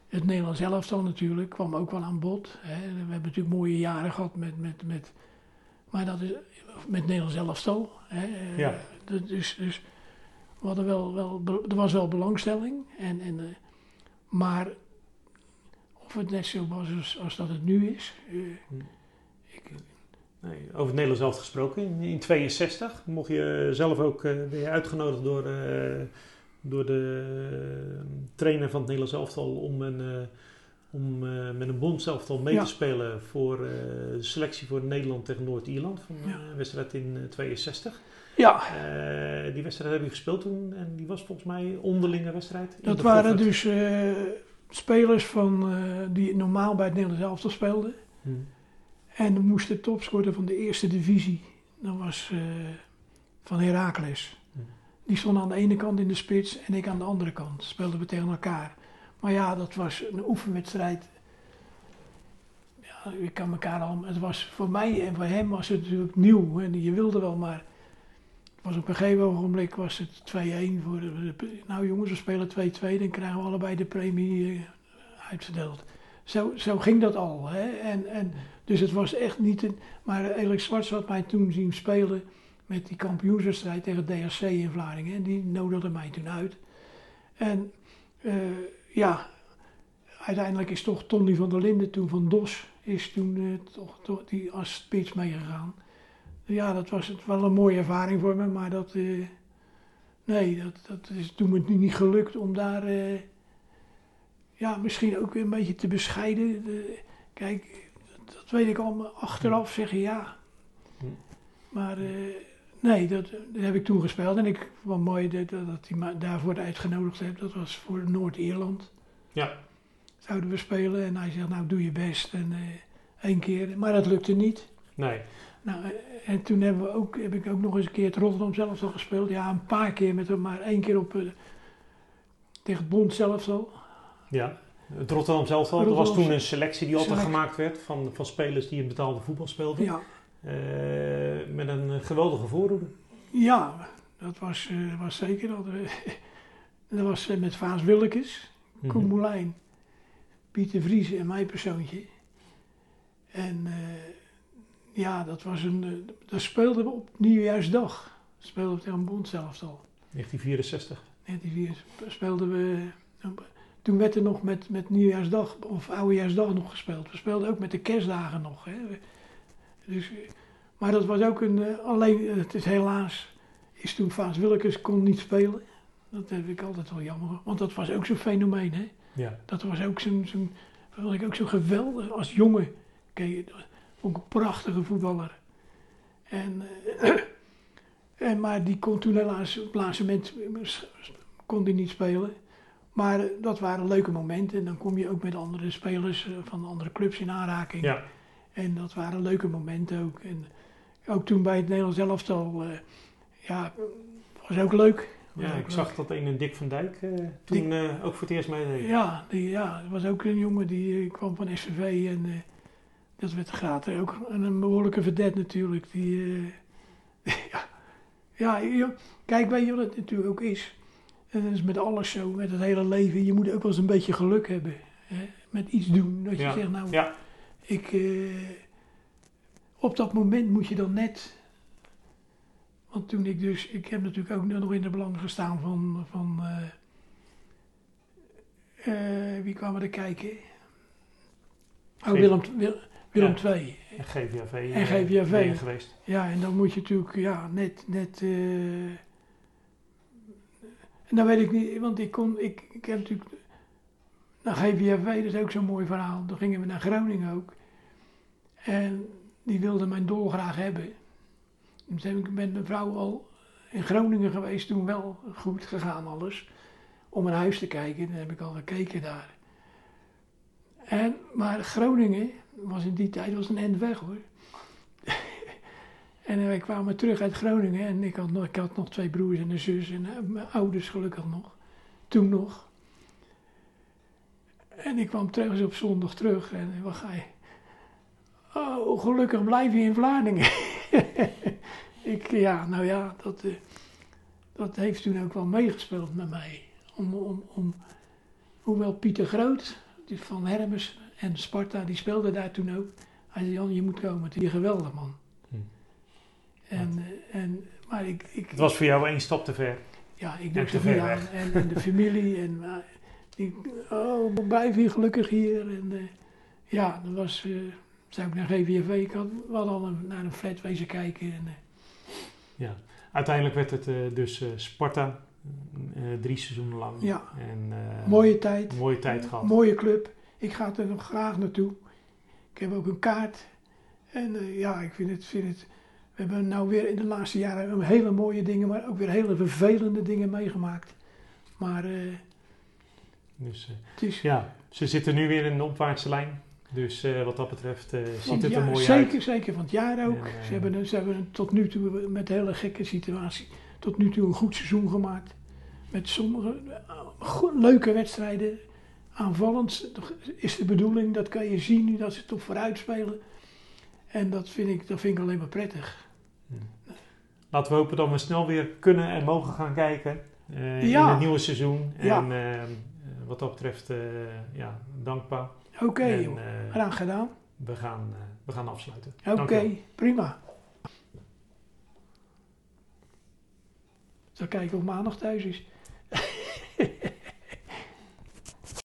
het 0.09 0.25
Nederlands 0.25 0.61
elftal 0.61 1.02
natuurlijk 1.02 1.50
kwam 1.50 1.76
ook 1.76 1.90
wel 1.90 2.02
aan 2.02 2.18
bod. 2.18 2.59
Hè. 2.61 2.80
We 2.80 2.99
hebben 2.99 3.23
natuurlijk 3.23 3.54
mooie 3.54 3.78
jaren 3.78 4.12
gehad 4.12 4.37
met, 4.37 4.61
met, 4.61 4.82
met 4.87 5.12
maar 5.90 6.04
dat 6.04 6.21
is 6.21 6.30
met 6.87 7.06
Nederlands 7.06 7.35
elftal. 7.35 7.90
Hè. 8.09 8.26
Eh, 8.26 8.59
ja. 8.59 8.75
Dus, 9.04 9.54
dus 9.59 9.82
we 10.59 10.66
hadden 10.66 10.85
wel, 10.85 11.14
wel, 11.14 11.42
er 11.68 11.76
was 11.76 11.92
wel 11.92 12.09
belangstelling. 12.09 12.85
En, 12.99 13.21
en, 13.21 13.38
uh, 13.38 13.44
maar 14.28 14.68
of 16.14 16.21
het 16.21 16.31
net 16.31 16.47
zo 16.47 16.66
was 16.69 16.88
als, 16.97 17.19
als 17.23 17.37
dat 17.37 17.49
het 17.49 17.64
nu 17.64 17.88
is, 17.88 18.12
uh, 18.33 18.42
hm. 18.69 18.75
ik, 19.47 19.62
Nee, 20.40 20.59
over 20.66 20.85
het 20.87 20.95
Nederlands 20.95 21.19
zelf 21.19 21.38
gesproken. 21.38 21.83
In 21.83 21.99
1962 21.99 23.02
mocht 23.04 23.28
je 23.28 23.69
zelf 23.73 23.99
ook 23.99 24.23
weer 24.50 24.71
uitgenodigd 24.71 25.23
door, 25.23 25.45
door 26.61 26.87
de 26.87 27.25
trainer 28.35 28.71
van 28.71 28.81
het 28.81 28.88
Nederlands 28.88 29.12
elftal 29.12 29.57
om, 29.57 29.83
een, 29.83 30.26
om 30.90 31.19
met 31.59 31.69
een 31.69 31.78
bondselftal 31.78 32.38
mee 32.38 32.54
ja. 32.54 32.62
te 32.62 32.69
spelen 32.69 33.23
voor 33.23 33.59
de 33.59 34.23
selectie 34.23 34.66
voor 34.66 34.85
Nederland 34.85 35.25
tegen 35.25 35.45
Noord-Ierland 35.45 36.00
van 36.00 36.16
ja. 36.26 36.38
wedstrijd 36.57 36.95
in 36.95 37.26
62. 37.31 38.00
Ja. 38.37 38.62
die 39.52 39.62
wedstrijd 39.62 39.92
heb 39.92 40.02
je 40.02 40.11
gespeeld 40.11 40.40
toen 40.40 40.75
en 40.76 40.92
die 40.97 41.07
was 41.07 41.25
volgens 41.25 41.47
mij 41.47 41.78
onderlinge 41.81 42.33
wedstrijd. 42.33 42.76
Dat 42.81 43.00
waren 43.00 43.37
dus 43.37 43.66
spelers 44.75 45.26
van, 45.26 45.75
die 46.12 46.37
normaal 46.37 46.75
bij 46.75 46.85
het 46.85 46.95
Nederlands 46.95 47.25
elftal 47.25 47.50
speelden. 47.50 47.95
Hmm. 48.23 48.47
En 49.14 49.35
dan 49.35 49.47
moest 49.47 49.69
de 49.69 49.81
topscorer 49.81 50.33
van 50.33 50.45
de 50.45 50.57
eerste 50.57 50.87
divisie, 50.87 51.41
dat 51.81 51.97
was 51.97 52.31
uh, 52.33 52.41
van 53.45 53.61
Heracles. 53.61 54.41
Die 55.05 55.17
stond 55.17 55.38
aan 55.38 55.49
de 55.49 55.55
ene 55.55 55.76
kant 55.76 56.00
in 56.00 56.09
de 56.09 56.14
spits 56.14 56.61
en 56.61 56.75
ik 56.75 56.88
aan 56.88 56.99
de 56.99 57.05
andere 57.05 57.33
kant. 57.33 57.62
Speelden 57.62 57.99
we 57.99 58.05
tegen 58.05 58.31
elkaar. 58.31 58.75
Maar 59.21 59.33
ja, 59.33 59.55
dat 59.55 59.75
was 59.75 60.05
een 60.12 60.25
oefenwedstrijd. 60.26 61.09
Ja, 62.81 63.12
ik 63.19 63.35
kan 63.35 63.52
elkaar 63.52 63.81
al. 63.81 64.05
Het 64.05 64.19
was 64.19 64.45
voor 64.45 64.71
mij 64.71 65.07
en 65.07 65.14
voor 65.14 65.25
hem 65.25 65.49
was 65.49 65.69
het 65.69 65.83
natuurlijk 65.83 66.17
nieuw. 66.17 66.61
En 66.61 66.83
je 66.83 66.93
wilde 66.93 67.21
wel, 67.21 67.37
maar 67.37 67.64
was 68.62 68.76
op 68.76 68.88
een 68.88 68.95
gegeven 68.95 69.23
ogenblik 69.23 69.75
was 69.75 69.99
het 69.99 70.09
2-1 70.09 70.83
voor 70.85 71.00
de, 71.00 71.35
Nou 71.66 71.87
jongens, 71.87 72.11
we 72.11 72.16
spelen 72.16 72.49
2-2, 72.49 72.52
dan 72.99 73.11
krijgen 73.11 73.37
we 73.37 73.42
allebei 73.42 73.76
de 73.76 73.85
premie 73.85 74.52
uh, 74.52 74.61
uitverdeeld. 75.31 75.85
Zo, 76.25 76.52
zo 76.57 76.78
ging 76.78 77.00
dat 77.00 77.16
al. 77.16 77.49
Hè? 77.49 77.69
En, 77.71 78.07
en 78.07 78.33
dus 78.64 78.81
het 78.81 78.92
was 78.92 79.14
echt 79.14 79.38
niet 79.38 79.62
een. 79.62 79.78
Maar 80.02 80.31
Elik 80.31 80.61
Zwarts 80.61 80.90
had 80.90 81.09
mij 81.09 81.23
toen 81.23 81.52
zien 81.52 81.73
spelen 81.73 82.23
met 82.66 82.87
die 82.87 82.97
kampioenswedstrijd 82.97 83.83
tegen 83.85 84.07
DHC 84.07 84.40
in 84.40 84.71
Vlaardingen. 84.71 85.14
En 85.14 85.23
die 85.23 85.45
nodigde 85.45 85.88
mij 85.88 86.11
toen 86.11 86.28
uit. 86.28 86.57
En 87.37 87.73
uh, 88.21 88.35
ja, 88.92 89.26
uiteindelijk 90.19 90.71
is 90.71 90.83
toch 90.83 91.04
Tony 91.07 91.35
van 91.35 91.49
der 91.49 91.61
Linden 91.61 91.90
toen 91.90 92.09
van 92.09 92.28
DOS 92.28 92.66
is 92.83 93.12
toen 93.12 93.61
toch, 93.73 93.99
toch 94.02 94.25
die 94.25 94.50
als 94.50 94.75
spits 94.75 95.12
meegegaan. 95.12 95.75
Ja, 96.45 96.73
dat 96.73 96.91
was 96.91 97.07
het 97.07 97.27
wel 97.27 97.45
een 97.45 97.53
mooie 97.53 97.77
ervaring 97.79 98.21
voor 98.21 98.37
me, 98.37 98.47
maar 98.47 98.71
dat, 98.71 98.95
eh, 98.95 99.27
nee, 100.25 100.63
dat, 100.63 100.81
dat 100.89 101.11
is 101.17 101.33
toen 101.33 101.65
nu 101.69 101.75
niet 101.75 101.95
gelukt 101.95 102.37
om 102.37 102.55
daar, 102.55 102.87
eh, 102.87 103.21
ja, 104.55 104.77
misschien 104.77 105.19
ook 105.19 105.35
weer 105.35 105.43
een 105.43 105.51
beetje 105.51 105.75
te 105.75 105.89
bescheiden. 105.89 106.65
De- 106.65 106.99
kijk, 107.33 107.91
dat, 108.17 108.35
dat 108.35 108.51
weet 108.51 108.69
ik 108.69 108.79
allemaal 108.79 109.09
achteraf 109.09 109.73
zeggen, 109.73 109.99
ja. 109.99 110.37
Hm. 110.99 111.07
Maar 111.69 111.99
eh, 111.99 112.11
nee, 112.81 113.07
dat, 113.07 113.31
dat 113.31 113.63
heb 113.63 113.75
ik 113.75 113.85
toen 113.85 114.01
gespeeld 114.01 114.37
en 114.37 114.47
ik 114.47 114.71
vond 114.83 114.95
het 114.95 115.05
mooi 115.05 115.29
dat, 115.29 115.49
dat 115.49 115.89
hij 115.89 115.99
me 115.99 116.19
daarvoor 116.19 116.59
uitgenodigd 116.59 117.19
heeft. 117.21 117.41
Dat 117.41 117.55
was 117.55 117.77
voor 117.77 118.11
Noord-Ierland. 118.11 118.93
Ja. 119.33 119.53
Zouden 120.19 120.51
we 120.51 120.57
spelen 120.57 121.05
en 121.05 121.17
hij 121.17 121.31
zegt, 121.31 121.49
nou 121.49 121.67
doe 121.67 121.85
je 121.85 121.91
best 121.93 122.33
en 122.35 122.53
één 123.21 123.39
keer, 123.39 123.79
maar 123.79 123.93
dat 123.93 124.07
lukte 124.07 124.35
niet. 124.35 124.69
Nee. 124.95 125.21
Nou, 125.62 125.85
en 126.26 126.42
toen 126.42 126.61
hebben 126.61 126.83
we 126.83 126.92
ook, 126.92 127.16
heb 127.23 127.35
ik 127.35 127.47
ook 127.47 127.61
nog 127.61 127.76
eens 127.76 127.87
een 127.87 127.92
keer 127.92 128.07
het 128.07 128.16
Rotterdam 128.16 128.54
zelf 128.54 128.83
al 128.83 128.88
gespeeld. 128.90 129.28
Ja, 129.28 129.50
een 129.50 129.66
paar 129.66 129.92
keer 129.92 130.14
met 130.14 130.28
hem, 130.28 130.40
maar 130.40 130.61
één 130.61 130.81
keer 130.81 130.99
op, 130.99 131.14
eh, 131.14 131.23
tegen 132.62 132.81
het 132.81 132.88
Bond 132.90 133.14
zelf 133.14 133.49
al. 133.49 133.73
Ja. 134.31 134.61
Het 134.95 135.11
Rotterdam 135.11 135.47
zelf 135.47 135.73
al. 135.73 135.81
Er 135.81 135.95
was 135.95 136.14
toen 136.14 136.31
een 136.31 136.40
selectie 136.40 136.87
die 136.87 136.97
altijd 136.97 137.19
gemaakt 137.21 137.57
werd 137.57 137.78
van, 137.78 138.11
van 138.12 138.26
spelers 138.26 138.69
die 138.69 138.83
in 138.83 138.88
betaalde 138.88 139.21
voetbal 139.21 139.47
speelden. 139.47 139.85
Ja, 139.85 140.00
Eh, 140.40 140.52
met 141.54 141.69
een 141.69 141.90
eh, 141.90 142.00
geweldige 142.07 142.47
voorhoede. 142.47 142.87
ja 143.31 143.88
dat 144.19 144.38
was, 144.38 144.71
was 145.00 145.16
zeker. 145.16 145.49
Dat, 145.49 145.64
dat 146.88 147.00
was 147.07 147.26
met 147.26 147.57
Vaas 147.57 147.83
Willekes, 147.83 148.50
Mhm. 148.81 148.92
Koen 148.92 149.07
Moulijn, 149.07 149.54
Pieter 150.50 150.83
Vries 150.83 151.12
en 151.12 151.26
mijn 151.26 151.47
persoontje. 151.47 152.02
En 153.31 153.66
ja, 154.93 155.25
dat 155.25 155.43
was 155.43 155.63
een, 155.63 155.85
eh, 155.85 156.15
dat 156.27 156.41
speelden 156.41 156.85
we 156.85 156.91
op 156.91 157.11
nieuwjaarsdag. 157.17 158.19
Speelden 158.39 158.75
we 158.75 158.83
tegen 158.83 158.99
een 158.99 159.05
Bond 159.05 159.29
zelf 159.29 159.63
al. 159.63 159.81
1964. 160.11 161.03
En 161.25 161.39
die 161.43 161.53
vier 161.53 161.85
speelden 162.09 162.51
we. 162.53 162.87
Toen 163.83 163.99
werd 163.99 164.15
er 164.15 164.23
nog 164.23 164.43
met, 164.43 164.69
met 164.69 164.91
nieuwjaarsdag 164.91 165.57
of 165.61 165.91
oudejaarsdag 165.91 166.55
nog 166.55 166.71
gespeeld. 166.71 167.11
We 167.11 167.17
speelden 167.17 167.49
ook 167.49 167.59
met 167.59 167.71
de 167.71 167.79
kerstdagen 167.79 168.43
nog. 168.43 168.65
Hè. 168.65 168.73
Dus, 169.85 170.11
eh, 170.11 170.17
maar 170.79 170.91
dat 170.93 171.05
was 171.05 171.21
ook 171.23 171.41
een. 171.41 171.63
eh, 171.63 171.79
alleen, 171.79 172.29
eh, 172.29 172.37
het 172.37 172.55
is 172.55 172.65
helaas. 172.65 173.35
Is 173.73 173.95
toen 173.95 174.11
Vaas 174.11 174.39
Willekes 174.39 174.81
kon 174.81 175.03
niet 175.03 175.19
spelen. 175.19 175.63
Dat 176.09 176.31
heb 176.31 176.49
ik 176.49 176.63
altijd 176.63 176.91
wel 176.91 177.03
jammer. 177.03 177.39
Want 177.45 177.59
dat 177.59 177.75
was 177.75 177.91
ook 177.91 178.07
zo'n 178.07 178.17
fenomeen. 178.17 178.73
Hè. 178.73 178.89
Ja. 179.13 179.39
Dat 179.45 179.63
was 179.63 179.83
ook 179.83 180.01
zo'n. 180.01 180.53
dat 180.97 181.13
ik 181.13 181.23
ook 181.25 181.35
zo 181.35 181.47
geweldig 181.47 182.11
als 182.11 182.33
jongen. 182.35 182.75
Kijk, 183.13 183.51
dat 184.02 184.11
ik 184.11 184.16
een 184.16 184.28
prachtige 184.28 184.82
voetballer. 184.82 185.38
En, 186.28 186.62
eh, 187.00 187.11
en, 188.28 188.40
maar 188.40 188.64
die 188.64 188.78
kon 188.78 188.99
toen 188.99 189.16
helaas 189.16 189.59
op 189.59 189.64
het 189.64 189.75
laatste 189.75 190.04
moment 190.04 190.35
kon 191.47 191.64
die 191.64 191.75
niet 191.75 191.90
spelen. 191.90 192.32
Maar 192.92 193.21
eh, 193.21 193.26
dat 193.40 193.59
waren 193.61 193.88
leuke 193.88 194.11
momenten. 194.11 194.59
En 194.59 194.64
dan 194.64 194.78
kom 194.78 194.99
je 194.99 195.11
ook 195.11 195.23
met 195.23 195.35
andere 195.35 195.71
spelers 195.71 196.26
eh, 196.26 196.32
van 196.44 196.64
andere 196.66 196.92
clubs 196.92 197.18
in 197.18 197.30
aanraking. 197.30 197.85
Ja. 197.85 198.02
En 198.52 198.75
dat 198.75 198.94
waren 198.94 199.23
leuke 199.23 199.49
momenten 199.49 200.02
ook. 200.02 200.21
En 200.21 200.44
ook 201.06 201.26
toen 201.26 201.42
bij 201.42 201.56
het 201.56 201.68
Nederlands 201.68 201.99
elftal, 201.99 202.62
eh 202.62 202.68
ja, 203.49 203.73
was 204.49 204.59
ook 204.59 204.73
leuk. 204.73 205.09
Was 205.32 205.44
Ja, 205.44 205.50
ook 205.50 205.56
ik 205.59 205.62
leuk. 205.62 205.71
zag 205.71 205.94
dat 205.94 206.11
ene 206.11 206.37
Dick 206.37 206.56
van 206.56 206.68
Dijk 206.68 206.97
eh, 207.02 207.11
toen 207.44 207.73
eh, 207.73 208.04
ook 208.04 208.12
voor 208.14 208.28
het 208.28 208.37
eerst 208.37 208.49
meedeed. 208.49 208.87
Ja, 208.88 209.25
die, 209.28 209.49
ja, 209.49 209.82
er 209.85 209.90
was 209.90 210.04
ook 210.06 210.25
een 210.25 210.38
jongen 210.38 210.66
die 210.66 211.02
eh, 211.04 211.11
kwam 211.12 211.37
van 211.37 211.56
SVV 211.56 212.06
en 212.09 212.25
eh, 212.25 212.32
dat 213.23 213.33
werd 213.33 213.49
gratis. 213.49 213.99
Ook 213.99 214.17
een, 214.29 214.43
een 214.43 214.61
behoorlijke 214.61 215.02
vedette 215.02 215.38
natuurlijk. 215.38 215.87
Die, 215.93 216.37
eh, 217.23 217.33
ja, 218.38 218.59
ja, 218.59 218.95
kijk, 219.25 219.50
weet 219.50 219.67
je 219.67 219.75
wat 219.75 219.85
het 219.87 219.97
natuurlijk 219.97 220.29
ook 220.31 220.41
is? 220.41 220.75
En 221.29 221.43
dat 221.43 221.52
is 221.52 221.62
met 221.62 221.79
alles 221.79 222.11
zo, 222.11 222.31
met 222.31 222.50
het 222.50 222.61
hele 222.61 222.85
leven. 222.85 223.25
Je 223.25 223.33
moet 223.33 223.50
ook 223.50 223.62
wel 223.62 223.71
eens 223.71 223.81
een 223.81 223.87
beetje 223.87 224.12
geluk 224.12 224.49
hebben. 224.49 224.75
Hè? 225.07 225.29
Met 225.50 225.69
iets 225.69 225.87
doen. 225.87 226.25
Dat 226.25 226.37
je 226.37 226.43
Ja. 226.43 226.52
zegt, 226.52 226.71
nou, 226.71 226.91
Ja. 226.91 227.15
ik, 227.61 227.93
eh, 227.93 228.30
op 229.78 229.97
dat 229.97 230.13
moment 230.13 230.50
moet 230.50 230.67
je 230.67 230.75
dan 230.75 230.93
net. 230.93 231.37
Want 232.91 233.08
toen 233.08 233.26
ik 233.26 233.41
dus, 233.41 233.67
ik 233.69 233.87
heb 233.87 234.02
natuurlijk 234.02 234.37
ook 234.37 234.45
nog 234.47 234.73
in 234.73 234.82
de 234.82 234.91
belang 234.91 235.21
gestaan 235.21 235.61
van, 235.61 236.06
van 236.11 236.41
eh, 238.76 239.43
wie 239.43 239.54
kwamen 239.54 239.82
er 239.82 239.89
kijken? 239.89 240.30
Oh, 242.06 242.13
Willem, 242.13 242.41
Wil- 242.56 242.80
Willem 243.13 243.35
Ja. 243.37 243.55
II. 243.55 243.77
En 243.99 244.05
GVAV. 244.05 244.53
En 244.53 244.73
eh, 244.73 244.85
GVAV. 244.85 245.31
ben 245.31 245.55
geweest. 245.57 245.97
Ja, 246.05 246.31
en 246.31 246.41
dan 246.41 246.57
moet 246.57 246.73
je 246.73 246.81
natuurlijk, 246.81 247.15
ja, 247.15 247.49
net, 247.53 247.85
net, 247.87 248.23
eh, 248.23 248.85
en 251.07 251.19
dan 251.19 251.27
weet 251.27 251.41
ik 251.41 251.53
niet, 251.53 251.79
want 251.79 251.99
ik 251.99 252.11
kon, 252.11 252.39
ik, 252.39 252.65
ik 252.71 252.85
heb 252.85 252.99
natuurlijk, 252.99 253.31
naar 254.43 254.55
GVAV, 254.55 255.05
dat 255.05 255.35
is 255.35 255.37
ook 255.37 255.51
zo'n 255.51 255.65
mooi 255.65 255.87
verhaal, 255.87 256.27
dan 256.27 256.37
gingen 256.37 256.61
we 256.61 256.67
naar 256.67 256.81
Groningen 256.81 257.35
ook. 257.35 257.53
En 258.55 259.09
die 259.43 259.61
wilde 259.61 259.87
mijn 259.87 260.07
dolgraag 260.07 260.57
hebben. 260.57 260.93
Dus 261.87 262.03
heb 262.03 262.17
ik 262.17 262.31
met 262.31 262.53
mijn 262.53 262.67
vrouw 262.67 262.97
al 262.97 263.29
in 263.71 263.83
Groningen 263.83 264.31
geweest, 264.31 264.67
toen 264.67 264.85
wel 264.85 265.19
goed 265.35 265.65
gegaan 265.65 266.07
alles, 266.07 266.51
om 267.09 267.27
een 267.27 267.33
huis 267.33 267.59
te 267.59 267.67
kijken, 267.67 268.07
dan 268.07 268.17
heb 268.17 268.31
ik 268.33 268.41
al 268.41 268.53
gekeken 268.53 269.03
daar. 269.03 269.31
En, 270.85 271.17
maar 271.35 271.61
Groningen 271.65 272.31
was 272.54 272.84
in 272.84 272.95
die 272.95 273.08
tijd 273.08 273.34
was 273.34 273.49
een 273.49 273.58
end 273.58 273.78
weg 273.78 273.99
hoor. 273.99 274.17
En 276.23 276.47
wij 276.47 276.58
kwamen 276.58 276.97
terug 276.97 277.21
uit 277.21 277.32
Groningen 277.32 277.86
en 277.86 278.02
ik 278.02 278.17
had, 278.17 278.30
nog, 278.30 278.45
ik 278.45 278.56
had 278.56 278.76
nog 278.76 278.91
twee 278.91 279.08
broers 279.08 279.38
en 279.38 279.50
een 279.50 279.58
zus 279.58 279.91
en 279.91 280.06
eh, 280.06 280.23
mijn 280.23 280.47
ouders 280.50 280.88
gelukkig 280.88 281.25
nog. 281.25 281.56
Toen 282.08 282.28
nog. 282.28 282.69
En 284.69 284.99
ik 284.99 285.08
kwam 285.08 285.30
terug 285.30 285.62
op 285.62 285.75
zondag 285.75 286.15
terug 286.15 286.52
en 286.52 286.82
wat 286.82 286.95
ga 286.95 287.12
je? 287.12 287.23
Oh, 288.54 289.00
gelukkig 289.00 289.45
blijf 289.45 289.73
je 289.73 289.78
in 289.78 289.95
Vlaardingen. 289.95 290.50
ik, 292.15 292.30
ja, 292.30 292.67
nou 292.67 292.84
ja, 292.84 293.15
dat, 293.23 293.45
eh, 293.45 293.52
dat 294.52 294.76
heeft 294.76 295.02
toen 295.02 295.23
ook 295.23 295.34
wel 295.34 295.45
meegespeeld 295.45 296.15
met 296.15 296.30
mij. 296.30 296.62
Om, 296.95 297.15
om, 297.15 297.45
om, 297.49 297.75
hoewel 298.62 298.93
Pieter 298.93 299.26
Groot, 299.26 299.78
van 300.15 300.47
Hermes 300.47 301.01
en 301.23 301.37
Sparta, 301.37 301.85
die 301.85 301.97
speelde 301.97 302.30
daar 302.30 302.50
toen 302.50 302.76
ook. 302.76 302.87
Hij 303.28 303.43
zei, 303.43 303.54
Jan, 303.54 303.75
je 303.75 303.82
moet 303.82 304.00
komen, 304.00 304.25
het 304.25 304.43
is 304.43 304.50
geweldig 304.50 304.93
man. 304.93 305.15
Hm. 305.49 305.56
En, 306.69 306.91
eh, 306.99 307.41
en, 307.41 307.65
maar 307.89 308.06
ik, 308.08 308.26
ik, 308.32 308.50
Het 308.50 308.58
was 308.58 308.76
voor 308.76 308.87
jou 308.87 309.08
één 309.08 309.21
stap 309.21 309.45
te 309.45 309.54
ver. 309.54 309.78
ja, 310.15 310.37
ik 310.39 310.69
ver 310.69 310.93
niet 310.93 311.00
aan. 311.00 311.19
En, 311.32 311.52
en 311.54 311.69
de 311.69 311.80
familie. 311.80 312.37
En, 312.37 312.58
uh, 312.63 312.76
ik, 313.37 313.54
oh, 313.91 314.47
blijf 314.49 314.75
hier 314.75 314.91
gelukkig 314.91 315.28
hier. 315.28 315.61
En, 315.61 315.89
eh, 315.93 315.99
ja, 316.65 317.02
dat 317.04 317.15
was, 317.15 317.45
eh 317.45 317.52
zou 318.08 318.28
ik 318.28 318.35
naar 318.35 318.47
GVV. 318.47 318.89
Ik 318.89 319.13
had 319.13 319.26
wel 319.49 319.69
al 319.69 319.85
een, 319.87 320.06
naar 320.06 320.25
een 320.25 320.32
flat 320.32 320.61
wezen 320.61 320.87
kijken. 320.87 321.32
En, 321.32 321.54
Ja. 322.56 322.76
Uiteindelijk 323.13 323.54
werd 323.54 323.71
het 323.71 324.17
dus 324.17 324.45
Sparta. 324.56 325.21
drie 326.21 326.37
seizoenen 326.37 326.78
lang. 326.78 326.97
Ja. 327.00 327.23
En, 327.39 327.73
mooie 328.06 328.39
tijd. 328.39 328.78
mooie 328.78 328.99
tijd 328.99 329.26
gehad. 329.26 329.45
Mooie 329.45 329.75
club. 329.75 330.11
Ik 330.43 330.52
ga 330.52 330.73
er 330.76 330.87
nog 330.87 331.05
graag 331.05 331.39
naartoe. 331.39 331.73
Ik 332.52 332.59
heb 332.61 332.73
ook 332.73 332.87
een 332.87 332.99
kaart. 332.99 333.47
En 334.11 334.37
eh, 334.37 334.59
ja, 334.59 334.81
ik 334.81 334.93
vind 334.93 335.11
het, 335.11 335.25
vind 335.25 335.49
het. 335.49 335.67
We 336.15 336.23
hebben 336.23 336.49
nou 336.49 336.69
weer 336.69 336.89
in 336.89 336.97
de 336.97 337.05
laatste 337.05 337.39
jaren 337.39 337.81
hele 337.81 338.11
mooie 338.11 338.43
dingen, 338.43 338.69
maar 338.69 338.89
ook 338.89 338.99
weer 338.99 339.11
hele 339.11 339.37
vervelende 339.37 340.02
dingen 340.02 340.31
meegemaakt. 340.31 340.95
Maar 341.57 341.85
eh, 341.85 341.91
Dus 343.37 343.69
eh, 343.69 343.75
het 343.95 344.02
is. 344.02 344.21
ja, 344.21 344.55
ze 344.71 344.87
zitten 344.87 345.15
nu 345.15 345.28
weer 345.28 345.45
in 345.45 345.52
een 345.52 345.63
opwaartse 345.63 346.09
lijn. 346.09 346.43
Dus 346.71 347.07
wat 347.25 347.37
dat 347.37 347.49
betreft 347.49 347.95
ziet 348.21 348.43
het 348.43 348.55
er 348.55 348.65
mooi 348.65 348.85
zeker, 348.85 349.13
uit. 349.13 349.23
Zeker 349.23 349.52
van 349.52 349.63
het 349.63 349.71
jaar 349.71 350.07
ook. 350.07 350.26
Ze, 350.47 350.52
hebben, 350.52 350.87
ze 350.87 350.97
hebben 350.97 351.28
tot 351.31 351.52
nu 351.52 351.69
toe 351.69 352.09
met 352.09 352.28
een 352.28 352.37
hele 352.37 352.55
gekke 352.55 352.85
situatie. 352.85 353.47
Tot 353.78 353.99
nu 353.99 354.11
toe 354.11 354.26
een 354.26 354.35
goed 354.35 354.55
seizoen 354.55 354.91
gemaakt. 354.91 355.35
Met 355.91 356.09
sommige 356.09 356.61
leuke 357.55 357.93
wedstrijden. 357.93 358.59
Aanvallend 359.13 359.91
is 360.37 360.57
de 360.57 360.65
bedoeling. 360.65 361.15
Dat 361.15 361.29
kan 361.29 361.45
je 361.45 361.59
zien 361.59 361.85
nu 361.85 361.97
dat 361.97 362.15
ze 362.15 362.25
toch 362.25 362.43
vooruit 362.43 362.79
spelen. 362.79 363.21
En 364.07 364.31
dat 364.31 364.49
vind 364.49 364.69
ik, 364.69 364.89
dat 364.89 365.01
vind 365.01 365.19
ik 365.19 365.25
alleen 365.25 365.39
maar 365.39 365.49
prettig. 365.49 366.07
Laten 367.51 367.73
we 367.73 367.79
hopen 367.79 367.97
dat 367.97 368.11
we 368.11 368.19
snel 368.19 368.47
weer 368.47 368.67
kunnen 368.67 369.09
en 369.09 369.25
mogen 369.25 369.53
gaan 369.53 369.75
kijken 369.75 370.21
eh, 370.51 370.83
in 370.83 370.97
het 370.97 371.19
nieuwe 371.19 371.39
seizoen. 371.39 371.93
En 371.97 372.33
eh, 372.33 372.63
wat 373.27 373.39
dat 373.39 373.51
betreft, 373.51 373.91
eh, 373.91 373.99
ja, 374.53 374.81
dankbaar. 375.03 375.49
Oké, 375.81 376.03
eh, 376.03 376.71
graag 376.71 376.97
gedaan. 376.97 377.29
we, 377.57 377.77
gaan, 377.77 378.15
we 378.45 378.53
gaan 378.53 378.69
afsluiten. 378.69 379.15
Oké, 379.27 379.71
prima. 379.95 380.41
Zal 384.33 384.49
kijken 384.49 384.79
of 384.79 384.85
maandag 384.85 385.17
thuis 385.17 385.45
is. 385.45 385.67